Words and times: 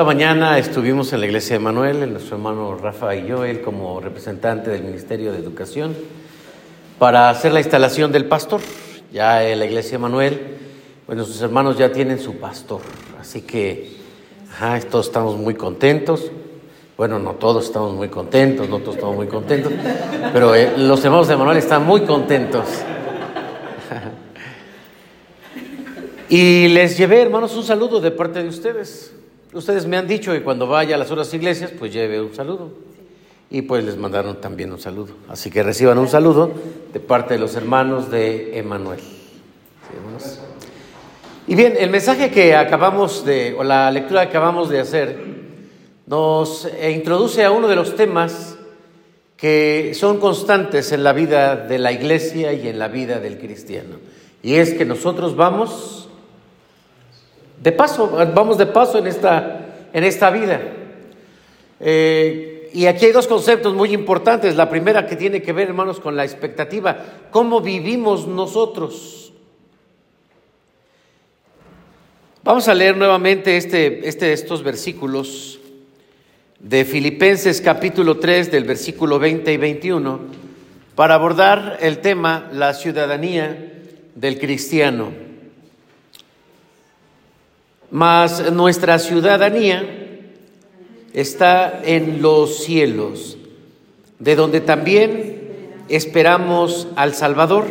Esta 0.00 0.06
mañana 0.06 0.58
estuvimos 0.58 1.12
en 1.12 1.20
la 1.20 1.26
iglesia 1.26 1.56
de 1.56 1.58
Manuel, 1.58 2.10
nuestro 2.10 2.36
hermano 2.36 2.74
Rafa 2.74 3.14
y 3.14 3.26
yo, 3.26 3.44
él 3.44 3.60
como 3.60 4.00
representante 4.00 4.70
del 4.70 4.82
Ministerio 4.82 5.30
de 5.30 5.38
Educación, 5.38 5.94
para 6.98 7.28
hacer 7.28 7.52
la 7.52 7.60
instalación 7.60 8.10
del 8.10 8.24
pastor. 8.24 8.62
Ya 9.12 9.46
en 9.46 9.58
la 9.58 9.66
iglesia 9.66 9.92
de 9.92 9.98
Manuel, 9.98 10.40
pues 11.04 11.16
nuestros 11.16 11.42
hermanos 11.42 11.76
ya 11.76 11.92
tienen 11.92 12.18
su 12.18 12.36
pastor, 12.36 12.80
así 13.20 13.42
que 13.42 13.92
ajá, 14.50 14.80
todos 14.90 15.08
estamos 15.08 15.36
muy 15.36 15.52
contentos. 15.52 16.32
Bueno, 16.96 17.18
no 17.18 17.32
todos 17.32 17.66
estamos 17.66 17.92
muy 17.92 18.08
contentos, 18.08 18.70
no 18.70 18.78
todos 18.78 18.94
estamos 18.94 19.16
muy 19.16 19.26
contentos, 19.26 19.70
pero 20.32 20.54
eh, 20.54 20.78
los 20.78 21.04
hermanos 21.04 21.28
de 21.28 21.36
Manuel 21.36 21.58
están 21.58 21.84
muy 21.84 22.06
contentos. 22.06 22.64
Y 26.30 26.68
les 26.68 26.96
llevé, 26.96 27.20
hermanos, 27.20 27.54
un 27.56 27.64
saludo 27.64 28.00
de 28.00 28.12
parte 28.12 28.40
de 28.40 28.48
ustedes. 28.48 29.19
Ustedes 29.52 29.86
me 29.86 29.96
han 29.96 30.06
dicho 30.06 30.32
que 30.32 30.42
cuando 30.42 30.68
vaya 30.68 30.94
a 30.94 30.98
las 30.98 31.10
otras 31.10 31.32
iglesias, 31.34 31.72
pues 31.76 31.92
lleve 31.92 32.20
un 32.20 32.32
saludo. 32.32 32.70
Y 33.50 33.62
pues 33.62 33.82
les 33.82 33.96
mandaron 33.96 34.40
también 34.40 34.70
un 34.70 34.78
saludo. 34.78 35.14
Así 35.28 35.50
que 35.50 35.64
reciban 35.64 35.98
un 35.98 36.08
saludo 36.08 36.52
de 36.92 37.00
parte 37.00 37.34
de 37.34 37.40
los 37.40 37.56
hermanos 37.56 38.10
de 38.10 38.56
Emanuel. 38.58 39.00
y 41.48 41.54
bien, 41.56 41.74
el 41.76 41.90
mensaje 41.90 42.30
que 42.30 42.54
acabamos 42.54 43.24
de, 43.24 43.56
o 43.58 43.64
la 43.64 43.90
lectura 43.90 44.22
que 44.22 44.28
acabamos 44.36 44.68
de 44.68 44.78
hacer, 44.78 45.18
nos 46.06 46.68
introduce 46.88 47.42
a 47.44 47.50
uno 47.50 47.66
de 47.66 47.74
los 47.74 47.96
temas 47.96 48.56
que 49.36 49.92
son 49.94 50.20
constantes 50.20 50.92
en 50.92 51.02
la 51.02 51.12
vida 51.12 51.56
de 51.56 51.78
la 51.78 51.90
iglesia 51.90 52.52
y 52.52 52.68
en 52.68 52.78
la 52.78 52.86
vida 52.86 53.18
del 53.18 53.38
cristiano. 53.38 53.96
Y 54.42 54.54
es 54.54 54.74
que 54.74 54.84
nosotros 54.84 55.34
vamos 55.34 56.09
de 57.60 57.72
paso, 57.72 58.10
vamos 58.34 58.56
de 58.56 58.66
paso 58.66 58.98
en 58.98 59.06
esta, 59.06 59.88
en 59.92 60.02
esta 60.02 60.30
vida. 60.30 60.60
Eh, 61.78 62.70
y 62.72 62.86
aquí 62.86 63.06
hay 63.06 63.12
dos 63.12 63.26
conceptos 63.26 63.74
muy 63.74 63.92
importantes. 63.92 64.56
La 64.56 64.70
primera 64.70 65.06
que 65.06 65.16
tiene 65.16 65.42
que 65.42 65.52
ver, 65.52 65.68
hermanos, 65.68 66.00
con 66.00 66.16
la 66.16 66.24
expectativa. 66.24 66.96
¿Cómo 67.30 67.60
vivimos 67.60 68.26
nosotros? 68.26 69.32
Vamos 72.42 72.66
a 72.68 72.74
leer 72.74 72.96
nuevamente 72.96 73.58
este, 73.58 74.08
este, 74.08 74.32
estos 74.32 74.62
versículos 74.62 75.60
de 76.58 76.86
Filipenses 76.86 77.60
capítulo 77.60 78.18
3 78.18 78.50
del 78.50 78.64
versículo 78.64 79.18
20 79.18 79.52
y 79.52 79.56
21 79.56 80.20
para 80.94 81.14
abordar 81.14 81.78
el 81.80 81.98
tema 81.98 82.48
la 82.52 82.74
ciudadanía 82.74 83.72
del 84.14 84.38
cristiano 84.38 85.29
mas 87.90 88.52
nuestra 88.52 88.98
ciudadanía 88.98 89.84
está 91.12 91.80
en 91.84 92.22
los 92.22 92.64
cielos, 92.64 93.36
de 94.18 94.36
donde 94.36 94.60
también 94.60 95.40
esperamos 95.88 96.88
al 96.96 97.14
Salvador, 97.14 97.66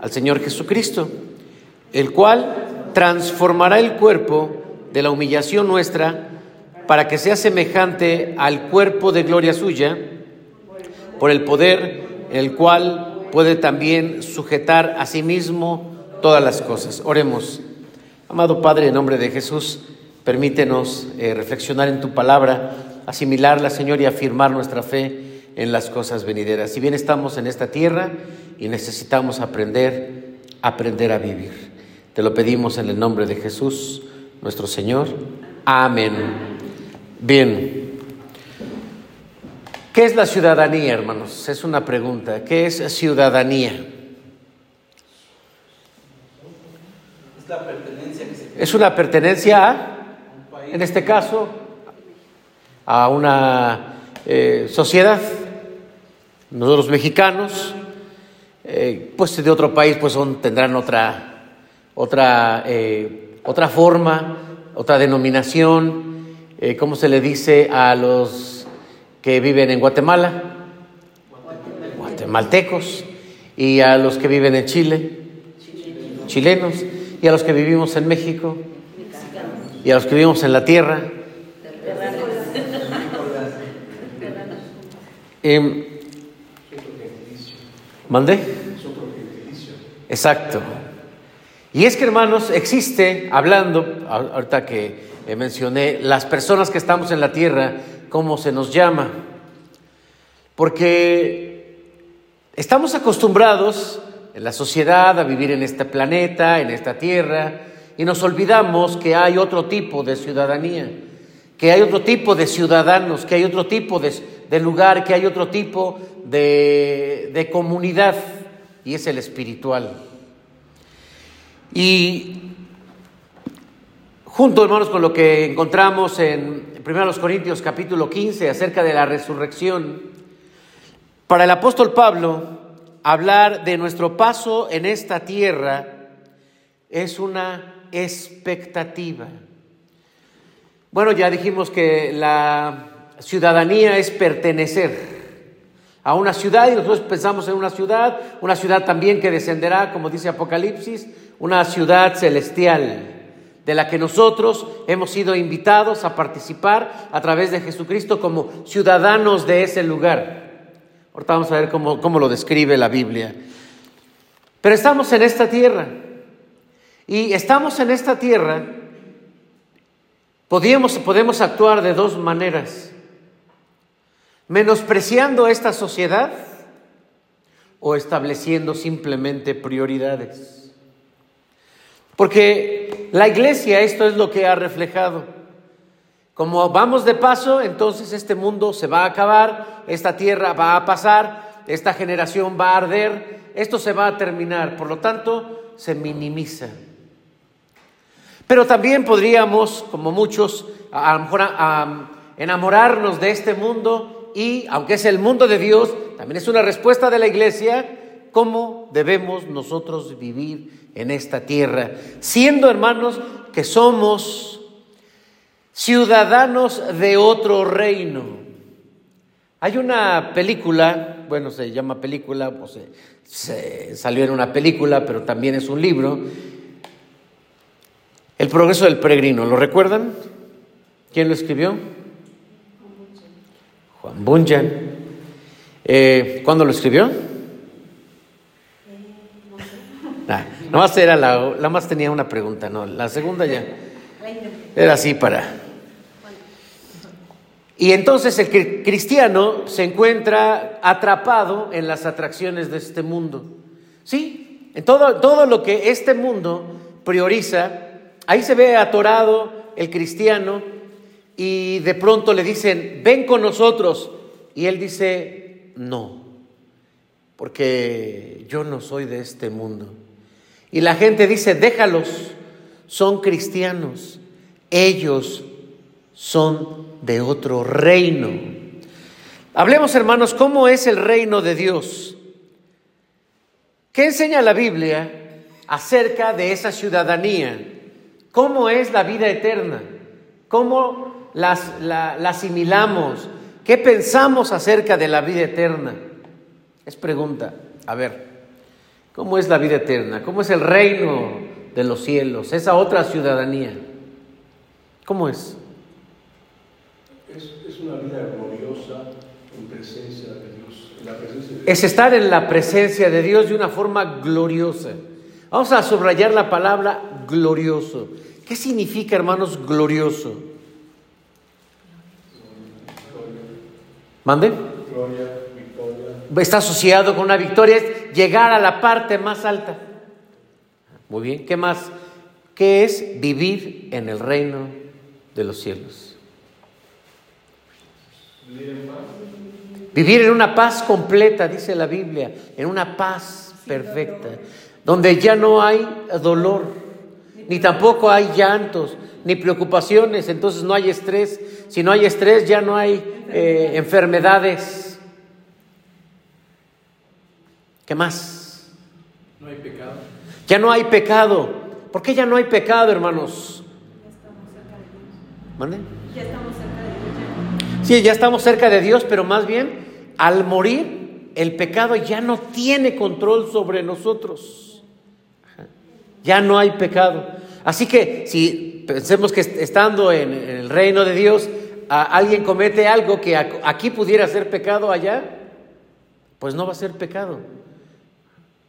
al 0.00 0.10
Señor 0.10 0.40
Jesucristo, 0.40 1.08
el 1.92 2.12
cual 2.12 2.90
transformará 2.92 3.78
el 3.78 3.92
cuerpo 3.94 4.50
de 4.92 5.02
la 5.02 5.10
humillación 5.10 5.68
nuestra 5.68 6.28
para 6.86 7.08
que 7.08 7.18
sea 7.18 7.36
semejante 7.36 8.34
al 8.38 8.68
cuerpo 8.68 9.12
de 9.12 9.22
gloria 9.22 9.52
suya, 9.52 9.96
por 11.18 11.30
el 11.30 11.44
poder 11.44 12.06
el 12.32 12.54
cual 12.54 13.28
puede 13.32 13.56
también 13.56 14.22
sujetar 14.22 14.96
a 14.98 15.06
sí 15.06 15.22
mismo 15.22 15.92
todas 16.22 16.42
las 16.42 16.62
cosas. 16.62 17.02
Oremos. 17.04 17.60
Amado 18.28 18.60
Padre, 18.60 18.88
en 18.88 18.94
nombre 18.94 19.18
de 19.18 19.30
Jesús, 19.30 19.78
permítenos 20.24 21.06
eh, 21.16 21.32
reflexionar 21.32 21.88
en 21.88 22.00
tu 22.00 22.12
palabra, 22.12 23.02
asimilarla, 23.06 23.70
Señor, 23.70 24.00
y 24.00 24.06
afirmar 24.06 24.50
nuestra 24.50 24.82
fe 24.82 25.42
en 25.54 25.70
las 25.70 25.90
cosas 25.90 26.24
venideras. 26.24 26.72
Si 26.72 26.80
bien 26.80 26.92
estamos 26.92 27.38
en 27.38 27.46
esta 27.46 27.68
tierra 27.68 28.10
y 28.58 28.68
necesitamos 28.68 29.38
aprender, 29.38 30.40
aprender 30.60 31.12
a 31.12 31.18
vivir. 31.18 31.52
Te 32.14 32.22
lo 32.24 32.34
pedimos 32.34 32.78
en 32.78 32.88
el 32.88 32.98
nombre 32.98 33.26
de 33.26 33.36
Jesús, 33.36 34.02
nuestro 34.42 34.66
Señor. 34.66 35.06
Amén. 35.64 36.12
Bien. 37.20 37.92
¿Qué 39.92 40.04
es 40.04 40.16
la 40.16 40.26
ciudadanía, 40.26 40.94
hermanos? 40.94 41.48
Es 41.48 41.62
una 41.62 41.84
pregunta. 41.84 42.42
¿Qué 42.42 42.66
es 42.66 42.92
ciudadanía? 42.92 43.92
Es 48.58 48.72
una 48.72 48.94
pertenencia 48.94 49.68
a, 49.68 49.98
en 50.72 50.80
este 50.80 51.04
caso, 51.04 51.46
a 52.86 53.08
una 53.10 53.96
eh, 54.24 54.66
sociedad. 54.70 55.20
Nosotros 56.50 56.88
mexicanos, 56.88 57.74
eh, 58.64 59.12
pues 59.14 59.44
de 59.44 59.50
otro 59.50 59.74
país, 59.74 59.98
pues 60.00 60.14
son, 60.14 60.40
tendrán 60.40 60.74
otra, 60.74 61.44
otra, 61.94 62.64
eh, 62.66 63.40
otra 63.44 63.68
forma, 63.68 64.38
otra 64.74 64.98
denominación. 64.98 66.16
¿Cómo 66.78 66.96
se 66.96 67.10
le 67.10 67.20
dice 67.20 67.68
a 67.70 67.94
los 67.94 68.66
que 69.20 69.40
viven 69.40 69.70
en 69.70 69.80
Guatemala? 69.80 70.42
Guatemaltecos. 71.98 73.04
Y 73.58 73.80
a 73.80 73.98
los 73.98 74.16
que 74.16 74.28
viven 74.28 74.54
en 74.54 74.64
Chile, 74.64 75.18
chilenos 76.26 76.82
y 77.20 77.26
a 77.26 77.32
los 77.32 77.42
que 77.42 77.52
vivimos 77.52 77.96
en 77.96 78.08
México 78.08 78.56
y 79.84 79.90
a 79.90 79.94
los 79.94 80.06
que 80.06 80.14
vivimos 80.14 80.42
en 80.42 80.52
la 80.52 80.64
tierra. 80.64 81.00
Eh, 85.42 86.02
¿Mandé? 88.08 88.38
Exacto. 90.08 90.60
Y 91.72 91.84
es 91.84 91.96
que, 91.96 92.04
hermanos, 92.04 92.50
existe, 92.50 93.28
hablando, 93.30 94.06
ahorita 94.08 94.64
que 94.64 95.06
mencioné, 95.36 95.98
las 96.00 96.24
personas 96.24 96.70
que 96.70 96.78
estamos 96.78 97.10
en 97.10 97.20
la 97.20 97.32
tierra, 97.32 97.74
¿cómo 98.08 98.38
se 98.38 98.50
nos 98.50 98.72
llama? 98.72 99.10
Porque 100.54 101.76
estamos 102.54 102.94
acostumbrados 102.94 104.00
en 104.36 104.44
la 104.44 104.52
sociedad, 104.52 105.18
a 105.18 105.24
vivir 105.24 105.50
en 105.50 105.62
este 105.62 105.86
planeta, 105.86 106.60
en 106.60 106.68
esta 106.68 106.98
tierra, 106.98 107.62
y 107.96 108.04
nos 108.04 108.22
olvidamos 108.22 108.98
que 108.98 109.14
hay 109.14 109.38
otro 109.38 109.64
tipo 109.64 110.02
de 110.02 110.14
ciudadanía, 110.14 110.90
que 111.56 111.72
hay 111.72 111.80
otro 111.80 112.02
tipo 112.02 112.34
de 112.34 112.46
ciudadanos, 112.46 113.24
que 113.24 113.36
hay 113.36 113.44
otro 113.44 113.66
tipo 113.66 113.98
de, 113.98 114.60
lugar, 114.60 115.04
que 115.04 115.14
hay 115.14 115.24
otro 115.24 115.48
tipo 115.48 115.98
de, 116.26 117.30
de 117.32 117.50
comunidad, 117.50 118.14
y 118.84 118.92
es 118.92 119.06
el 119.06 119.16
espiritual. 119.16 120.02
Y 121.72 122.42
junto, 124.26 124.64
hermanos, 124.64 124.90
con 124.90 125.00
lo 125.00 125.14
que 125.14 125.46
encontramos 125.46 126.18
en 126.18 126.74
1 126.86 127.12
Corintios 127.22 127.62
capítulo 127.62 128.10
15 128.10 128.50
acerca 128.50 128.82
de 128.82 128.92
la 128.92 129.06
resurrección, 129.06 130.02
para 131.26 131.44
el 131.44 131.50
apóstol 131.50 131.94
Pablo, 131.94 132.65
hablar 133.06 133.62
de 133.62 133.78
nuestro 133.78 134.16
paso 134.16 134.66
en 134.68 134.84
esta 134.84 135.20
tierra 135.20 136.08
es 136.90 137.20
una 137.20 137.86
expectativa. 137.92 139.28
Bueno, 140.90 141.12
ya 141.12 141.30
dijimos 141.30 141.70
que 141.70 142.12
la 142.12 143.12
ciudadanía 143.20 143.96
es 143.96 144.10
pertenecer 144.10 144.98
a 146.02 146.14
una 146.14 146.32
ciudad 146.32 146.66
y 146.66 146.74
nosotros 146.74 146.98
pensamos 147.02 147.46
en 147.46 147.54
una 147.54 147.70
ciudad, 147.70 148.18
una 148.40 148.56
ciudad 148.56 148.84
también 148.84 149.20
que 149.20 149.30
descenderá, 149.30 149.92
como 149.92 150.10
dice 150.10 150.28
Apocalipsis, 150.28 151.06
una 151.38 151.64
ciudad 151.64 152.16
celestial 152.16 153.14
de 153.64 153.74
la 153.76 153.88
que 153.88 153.98
nosotros 153.98 154.66
hemos 154.88 155.10
sido 155.10 155.36
invitados 155.36 156.02
a 156.02 156.16
participar 156.16 157.08
a 157.12 157.20
través 157.20 157.52
de 157.52 157.60
Jesucristo 157.60 158.18
como 158.18 158.66
ciudadanos 158.66 159.46
de 159.46 159.62
ese 159.62 159.84
lugar. 159.84 160.45
Ahorita 161.16 161.32
vamos 161.32 161.50
a 161.50 161.60
ver 161.60 161.70
cómo, 161.70 162.18
lo 162.20 162.28
describe 162.28 162.76
la 162.76 162.88
Biblia. 162.88 163.34
Pero 164.60 164.74
estamos 164.74 165.10
en 165.14 165.22
esta 165.22 165.48
tierra. 165.48 165.88
Y 167.06 167.32
estamos 167.32 167.80
en 167.80 167.90
esta 167.90 168.18
tierra. 168.18 168.66
Podíamos, 170.46 170.98
podemos 170.98 171.40
actuar 171.40 171.80
de 171.80 171.94
dos 171.94 172.18
maneras. 172.18 172.90
Menospreciando 174.48 175.48
esta 175.48 175.72
sociedad 175.72 176.32
o 177.80 177.96
estableciendo 177.96 178.74
simplemente 178.74 179.54
prioridades. 179.54 180.70
Porque 182.14 183.08
la 183.12 183.26
iglesia 183.26 183.80
esto 183.80 184.06
es 184.06 184.18
lo 184.18 184.30
que 184.30 184.46
ha 184.46 184.54
reflejado. 184.54 185.35
Como 186.36 186.68
vamos 186.68 187.06
de 187.06 187.14
paso, 187.14 187.62
entonces 187.62 188.12
este 188.12 188.34
mundo 188.34 188.74
se 188.74 188.86
va 188.86 189.04
a 189.04 189.06
acabar, 189.06 189.84
esta 189.86 190.18
tierra 190.18 190.52
va 190.52 190.76
a 190.76 190.84
pasar, 190.84 191.62
esta 191.66 191.94
generación 191.94 192.58
va 192.60 192.72
a 192.72 192.76
arder, 192.76 193.40
esto 193.54 193.78
se 193.78 193.94
va 193.94 194.06
a 194.06 194.18
terminar, 194.18 194.76
por 194.76 194.86
lo 194.86 194.98
tanto 194.98 195.72
se 195.76 195.94
minimiza. 195.94 196.68
Pero 198.46 198.66
también 198.66 199.06
podríamos, 199.06 199.86
como 199.90 200.12
muchos, 200.12 200.66
a, 200.92 201.14
lo 201.14 201.20
mejor 201.20 201.40
a 201.40 202.10
enamorarnos 202.36 203.18
de 203.18 203.30
este 203.30 203.54
mundo 203.54 204.32
y, 204.34 204.66
aunque 204.68 204.94
es 204.94 205.06
el 205.06 205.18
mundo 205.18 205.48
de 205.48 205.56
Dios, 205.56 205.94
también 206.18 206.36
es 206.36 206.48
una 206.48 206.60
respuesta 206.60 207.08
de 207.08 207.18
la 207.18 207.28
iglesia, 207.28 208.28
cómo 208.30 208.90
debemos 208.92 209.46
nosotros 209.46 210.18
vivir 210.18 210.90
en 210.94 211.10
esta 211.10 211.46
tierra, 211.46 211.92
siendo 212.20 212.68
hermanos 212.68 213.22
que 213.54 213.64
somos 213.64 214.60
ciudadanos 215.76 216.98
de 216.98 217.18
otro 217.18 217.66
reino. 217.66 218.24
Hay 219.60 219.76
una 219.76 220.32
película, 220.32 221.26
bueno, 221.28 221.50
se 221.50 221.70
llama 221.70 222.00
película, 222.00 222.50
pues, 222.50 222.78
se 223.24 223.94
salió 223.94 224.24
en 224.24 224.30
una 224.30 224.54
película, 224.54 225.04
pero 225.04 225.22
también 225.22 225.54
es 225.54 225.68
un 225.68 225.82
libro, 225.82 226.18
El 228.38 228.48
progreso 228.48 228.84
del 228.84 228.98
peregrino, 228.98 229.44
¿lo 229.44 229.56
recuerdan? 229.56 230.12
¿Quién 231.12 231.28
lo 231.28 231.34
escribió? 231.34 231.74
Juan 234.00 234.24
Bunyan. 234.24 234.70
Eh, 235.84 236.42
¿Cuándo 236.44 236.64
lo 236.64 236.70
escribió? 236.70 237.10
Nah, 240.26 240.42
nomás 240.70 240.96
era 240.96 241.16
la, 241.16 241.54
la 241.58 241.68
más 241.68 241.88
tenía 241.88 242.10
una 242.10 242.28
pregunta, 242.28 242.68
no, 242.68 242.84
la 242.84 243.08
segunda 243.08 243.46
ya. 243.46 243.64
Era 244.74 244.94
así 244.94 245.14
para. 245.14 245.65
Y 247.78 247.92
entonces 247.92 248.38
el 248.38 248.82
cristiano 248.82 249.68
se 249.68 249.84
encuentra 249.84 250.80
atrapado 250.82 251.70
en 251.72 251.86
las 251.86 252.06
atracciones 252.06 252.70
de 252.70 252.78
este 252.78 253.02
mundo. 253.02 253.44
Sí, 254.04 254.70
en 254.74 254.84
todo, 254.84 255.20
todo 255.20 255.46
lo 255.46 255.62
que 255.62 255.90
este 255.90 256.14
mundo 256.14 256.64
prioriza, 257.04 257.70
ahí 258.26 258.42
se 258.42 258.54
ve 258.54 258.76
atorado 258.76 259.52
el 259.76 259.90
cristiano 259.90 260.62
y 261.36 261.80
de 261.80 261.94
pronto 261.94 262.32
le 262.32 262.42
dicen, 262.42 263.02
ven 263.04 263.26
con 263.26 263.42
nosotros. 263.42 264.10
Y 264.54 264.66
él 264.66 264.80
dice, 264.80 265.72
no, 265.76 266.24
porque 267.36 268.46
yo 268.48 268.64
no 268.64 268.80
soy 268.80 269.04
de 269.04 269.18
este 269.18 269.50
mundo. 269.50 269.92
Y 270.72 270.80
la 270.80 270.94
gente 270.94 271.26
dice, 271.26 271.54
déjalos, 271.54 272.32
son 272.86 273.20
cristianos, 273.20 274.18
ellos 274.70 275.44
son 276.16 276.86
de 277.02 277.20
otro 277.20 277.62
reino. 277.62 278.30
Hablemos, 279.54 279.94
hermanos, 279.94 280.32
¿cómo 280.34 280.66
es 280.66 280.86
el 280.86 280.96
reino 280.96 281.42
de 281.42 281.54
Dios? 281.54 282.16
¿Qué 283.92 284.06
enseña 284.06 284.40
la 284.42 284.54
Biblia 284.54 285.10
acerca 285.68 286.32
de 286.32 286.52
esa 286.52 286.72
ciudadanía? 286.72 287.58
¿Cómo 288.32 288.70
es 288.70 288.92
la 288.92 289.02
vida 289.02 289.28
eterna? 289.28 289.82
¿Cómo 290.48 291.30
las, 291.34 291.80
la, 291.80 292.14
asimilamos? 292.14 293.28
¿Qué 293.62 293.76
pensamos 293.76 294.52
acerca 294.52 294.96
de 294.96 295.08
la 295.08 295.20
vida 295.20 295.42
eterna? 295.42 295.94
Es 296.86 296.96
pregunta. 296.96 297.54
A 297.86 297.94
ver, 297.94 298.26
¿cómo 299.14 299.36
es 299.36 299.48
la 299.48 299.58
vida 299.58 299.76
eterna? 299.76 300.22
¿Cómo 300.22 300.40
es 300.40 300.48
el 300.48 300.60
reino 300.60 301.40
de 301.74 301.84
los 301.84 302.02
cielos? 302.04 302.54
Esa 302.54 302.74
otra 302.74 303.04
ciudadanía. 303.04 303.76
¿Cómo 305.04 305.28
es? 305.28 305.56
Es, 307.34 307.80
una 307.80 307.96
vida 307.96 308.30
gloriosa 308.36 309.10
en 309.58 309.66
presencia 309.66 310.32
de 310.34 310.52
Dios. 310.52 310.92
Es 311.66 311.84
estar 311.84 312.14
en 312.14 312.30
la 312.30 312.48
presencia 312.48 313.10
de 313.10 313.22
Dios 313.22 313.48
de 313.48 313.54
una 313.54 313.68
forma 313.68 314.20
gloriosa. 314.20 314.90
Vamos 315.50 315.72
a 315.72 315.82
subrayar 315.82 316.32
la 316.32 316.48
palabra 316.48 317.24
glorioso. 317.28 318.08
¿Qué 318.46 318.54
significa, 318.54 319.16
hermanos, 319.16 319.58
glorioso? 319.66 320.34
¿Mande? 324.24 324.48
Gloria, 324.48 325.38
victoria. 325.54 326.42
Está 326.42 326.58
asociado 326.58 327.14
con 327.14 327.24
una 327.24 327.36
victoria, 327.36 327.76
es 327.76 328.12
llegar 328.14 328.52
a 328.52 328.60
la 328.60 328.80
parte 328.80 329.18
más 329.18 329.44
alta. 329.44 329.78
Muy 331.08 331.22
bien, 331.22 331.46
¿qué 331.46 331.56
más? 331.56 331.90
¿Qué 332.54 332.84
es 332.84 333.20
vivir 333.20 333.88
en 333.92 334.08
el 334.08 334.18
reino 334.18 334.68
de 335.34 335.44
los 335.44 335.60
cielos? 335.60 336.05
Vivir 339.94 340.22
en 340.22 340.30
una 340.30 340.54
paz 340.54 340.82
completa, 340.82 341.48
dice 341.48 341.74
la 341.74 341.86
Biblia, 341.86 342.30
en 342.56 342.66
una 342.66 342.96
paz 342.96 343.54
perfecta, 343.66 344.28
donde 344.84 345.18
ya 345.18 345.34
no 345.34 345.62
hay 345.62 345.88
dolor, 346.22 346.64
ni 347.48 347.58
tampoco 347.60 348.10
hay 348.10 348.30
llantos, 348.36 348.96
ni 349.24 349.34
preocupaciones, 349.34 350.28
entonces 350.28 350.62
no 350.62 350.72
hay 350.72 350.88
estrés. 350.88 351.40
Si 351.68 351.82
no 351.82 351.90
hay 351.90 352.04
estrés, 352.04 352.46
ya 352.46 352.60
no 352.60 352.76
hay 352.76 353.24
eh, 353.28 353.72
enfermedades. 353.74 355.00
¿Qué 357.84 357.94
más? 357.94 358.70
No 359.40 359.48
hay 359.48 359.56
pecado. 359.56 359.94
Ya 360.46 360.58
no 360.60 360.70
hay 360.70 360.84
pecado. 360.84 361.50
¿Por 361.90 362.02
qué 362.02 362.14
ya 362.14 362.26
no 362.26 362.36
hay 362.36 362.44
pecado, 362.44 362.92
hermanos? 362.92 363.64
Ya 363.98 364.22
estamos 364.22 364.44
cerca 364.52 364.76
de 364.76 366.44
Dios. 366.44 366.55
Sí, 367.86 368.02
ya 368.02 368.10
estamos 368.10 368.42
cerca 368.42 368.68
de 368.68 368.80
Dios, 368.80 369.06
pero 369.08 369.22
más 369.22 369.46
bien, 369.46 369.86
al 370.18 370.42
morir, 370.42 371.30
el 371.36 371.54
pecado 371.54 371.94
ya 371.94 372.20
no 372.20 372.36
tiene 372.36 372.96
control 372.96 373.52
sobre 373.52 373.84
nosotros. 373.84 374.82
Ya 376.24 376.40
no 376.40 376.58
hay 376.58 376.72
pecado. 376.72 377.24
Así 377.62 377.86
que 377.86 378.24
si 378.26 378.84
pensemos 378.88 379.30
que 379.30 379.40
estando 379.40 380.10
en 380.10 380.32
el 380.32 380.68
reino 380.68 381.04
de 381.04 381.14
Dios, 381.14 381.48
alguien 381.88 382.42
comete 382.42 382.88
algo 382.88 383.20
que 383.20 383.36
aquí 383.36 383.90
pudiera 383.90 384.26
ser 384.26 384.50
pecado 384.50 384.90
allá, 384.90 385.22
pues 386.40 386.56
no 386.56 386.66
va 386.66 386.72
a 386.72 386.74
ser 386.74 386.90
pecado. 386.90 387.38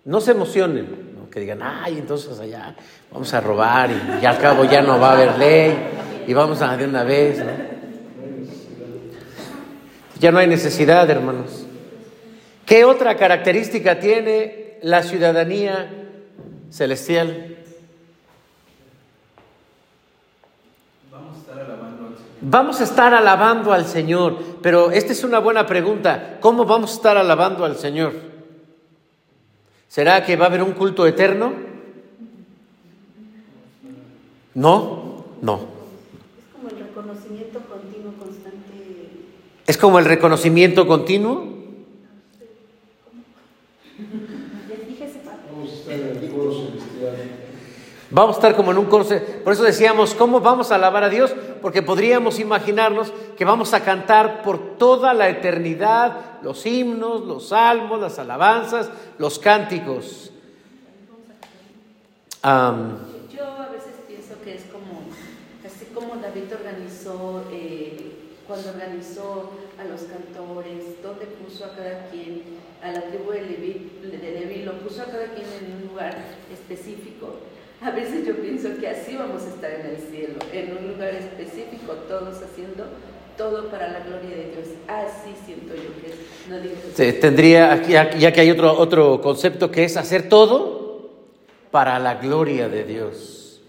No 0.06 0.22
se 0.22 0.30
emocionen, 0.30 1.08
que 1.32 1.40
digan, 1.40 1.64
ay, 1.64 1.98
entonces 1.98 2.40
allá 2.40 2.76
vamos 3.12 3.34
a 3.34 3.42
robar 3.42 3.90
y, 4.22 4.24
al 4.24 4.38
cabo 4.38 4.64
ya 4.66 4.84
no 4.84 5.00
va 5.00 5.10
a 5.10 5.14
haber 5.14 5.40
ley 5.40 5.76
y 6.28 6.34
vamos 6.36 6.62
a 6.62 6.78
de 6.78 6.86
una 6.86 7.04
vez. 7.04 7.42
Ya 10.20 10.32
no 10.32 10.40
hay 10.40 10.48
necesidad, 10.48 11.10
hermanos. 11.10 11.66
¿Qué 12.66 12.86
otra 12.86 13.16
característica 13.18 14.00
tiene 14.00 14.80
la 14.82 15.04
ciudadanía 15.04 15.90
celestial? 16.70 17.58
Vamos 22.42 22.80
a 22.82 22.84
estar 22.84 23.14
alabando 23.14 23.74
al 23.74 23.86
Señor, 23.86 24.38
pero 24.62 24.92
esta 24.92 25.12
es 25.12 25.24
una 25.24 25.40
buena 25.40 25.66
pregunta. 25.66 26.38
¿Cómo 26.40 26.66
vamos 26.66 26.92
a 26.92 26.94
estar 26.94 27.18
alabando 27.18 27.66
al 27.66 27.78
Señor? 27.78 28.14
¿Será 29.88 30.24
que 30.24 30.36
va 30.36 30.46
a 30.46 30.48
haber 30.48 30.62
un 30.62 30.74
culto 30.74 31.08
eterno? 31.08 31.54
No, 34.54 35.26
no. 35.42 35.56
Es 35.56 36.54
como 36.54 36.70
el 36.70 36.78
reconocimiento 36.78 37.60
continuo, 37.62 38.14
constante. 38.20 38.58
¿Es 39.68 39.78
como 39.78 40.00
el 40.00 40.06
reconocimiento 40.06 40.88
continuo? 40.88 41.58
Vamos 48.10 48.38
a 48.38 48.40
estar 48.40 48.56
como 48.56 48.72
en 48.72 48.78
un 48.78 48.86
coro. 48.86 49.06
Por 49.44 49.52
eso 49.52 49.64
decíamos, 49.64 50.14
¿cómo 50.14 50.40
vamos 50.40 50.72
a 50.72 50.76
alabar 50.76 51.04
a 51.04 51.10
Dios? 51.10 51.36
Porque 51.62 51.82
podríamos 51.82 52.40
imaginarnos 52.40 53.12
que 53.38 53.44
vamos 53.44 53.74
a 53.74 53.84
cantar 53.84 54.42
por 54.42 54.78
toda 54.78 55.14
la 55.14 55.28
eternidad 55.28 56.42
los 56.42 56.66
himnos, 56.66 57.26
los 57.26 57.50
salmos, 57.50 58.00
las 58.00 58.18
alabanzas, 58.20 58.90
los 59.18 59.38
cánticos. 59.38 60.32
Yo 62.42 62.48
a 62.48 63.68
veces 63.70 63.96
pienso 64.08 64.42
que 64.46 64.56
es 64.56 64.64
como, 64.72 65.02
así 65.66 65.86
como 65.94 66.16
David 66.22 66.54
organizó, 66.54 67.44
eh, 67.52 68.17
cuando 68.48 68.70
organizó 68.70 69.52
a 69.78 69.84
los 69.84 70.02
cantores, 70.04 71.02
donde 71.04 71.26
puso 71.26 71.66
a 71.66 71.76
cada 71.76 72.10
quien, 72.10 72.44
a 72.82 72.92
la 72.92 73.02
tribu 73.04 73.32
de 73.32 73.42
Leví, 73.42 73.92
de 74.02 74.32
Leví, 74.40 74.64
lo 74.64 74.80
puso 74.80 75.02
a 75.02 75.06
cada 75.06 75.26
quien 75.34 75.48
en 75.60 75.76
un 75.76 75.90
lugar 75.90 76.16
específico 76.52 77.36
a 77.82 77.92
veces 77.92 78.26
yo 78.26 78.36
pienso 78.38 78.70
que 78.80 78.88
así 78.88 79.16
vamos 79.16 79.44
a 79.44 79.50
estar 79.50 79.72
en 79.72 79.86
el 79.86 79.98
cielo, 79.98 80.40
en 80.52 80.78
un 80.78 80.94
lugar 80.94 81.14
específico, 81.14 81.94
todos 82.08 82.42
haciendo 82.42 82.86
todo 83.38 83.70
para 83.70 83.90
la 83.90 84.00
gloria 84.00 84.36
de 84.36 84.52
Dios. 84.52 84.68
Así 84.88 85.36
siento 85.46 85.76
yo 85.76 86.02
que 86.02 86.08
es. 86.08 86.16
No 86.50 86.60
digo 86.60 87.20
Tendría, 87.22 87.84
ya, 87.84 88.34
que 88.34 88.42
hay 88.42 88.50
otro, 88.50 88.74
otro 88.74 89.22
concepto 89.22 89.70
que 89.70 89.84
es 89.84 89.96
hacer 89.96 90.28
todo 90.28 91.12
para 91.70 92.00
la 92.00 92.16
gloria 92.16 92.68
de 92.68 92.84
Dios. 92.84 93.62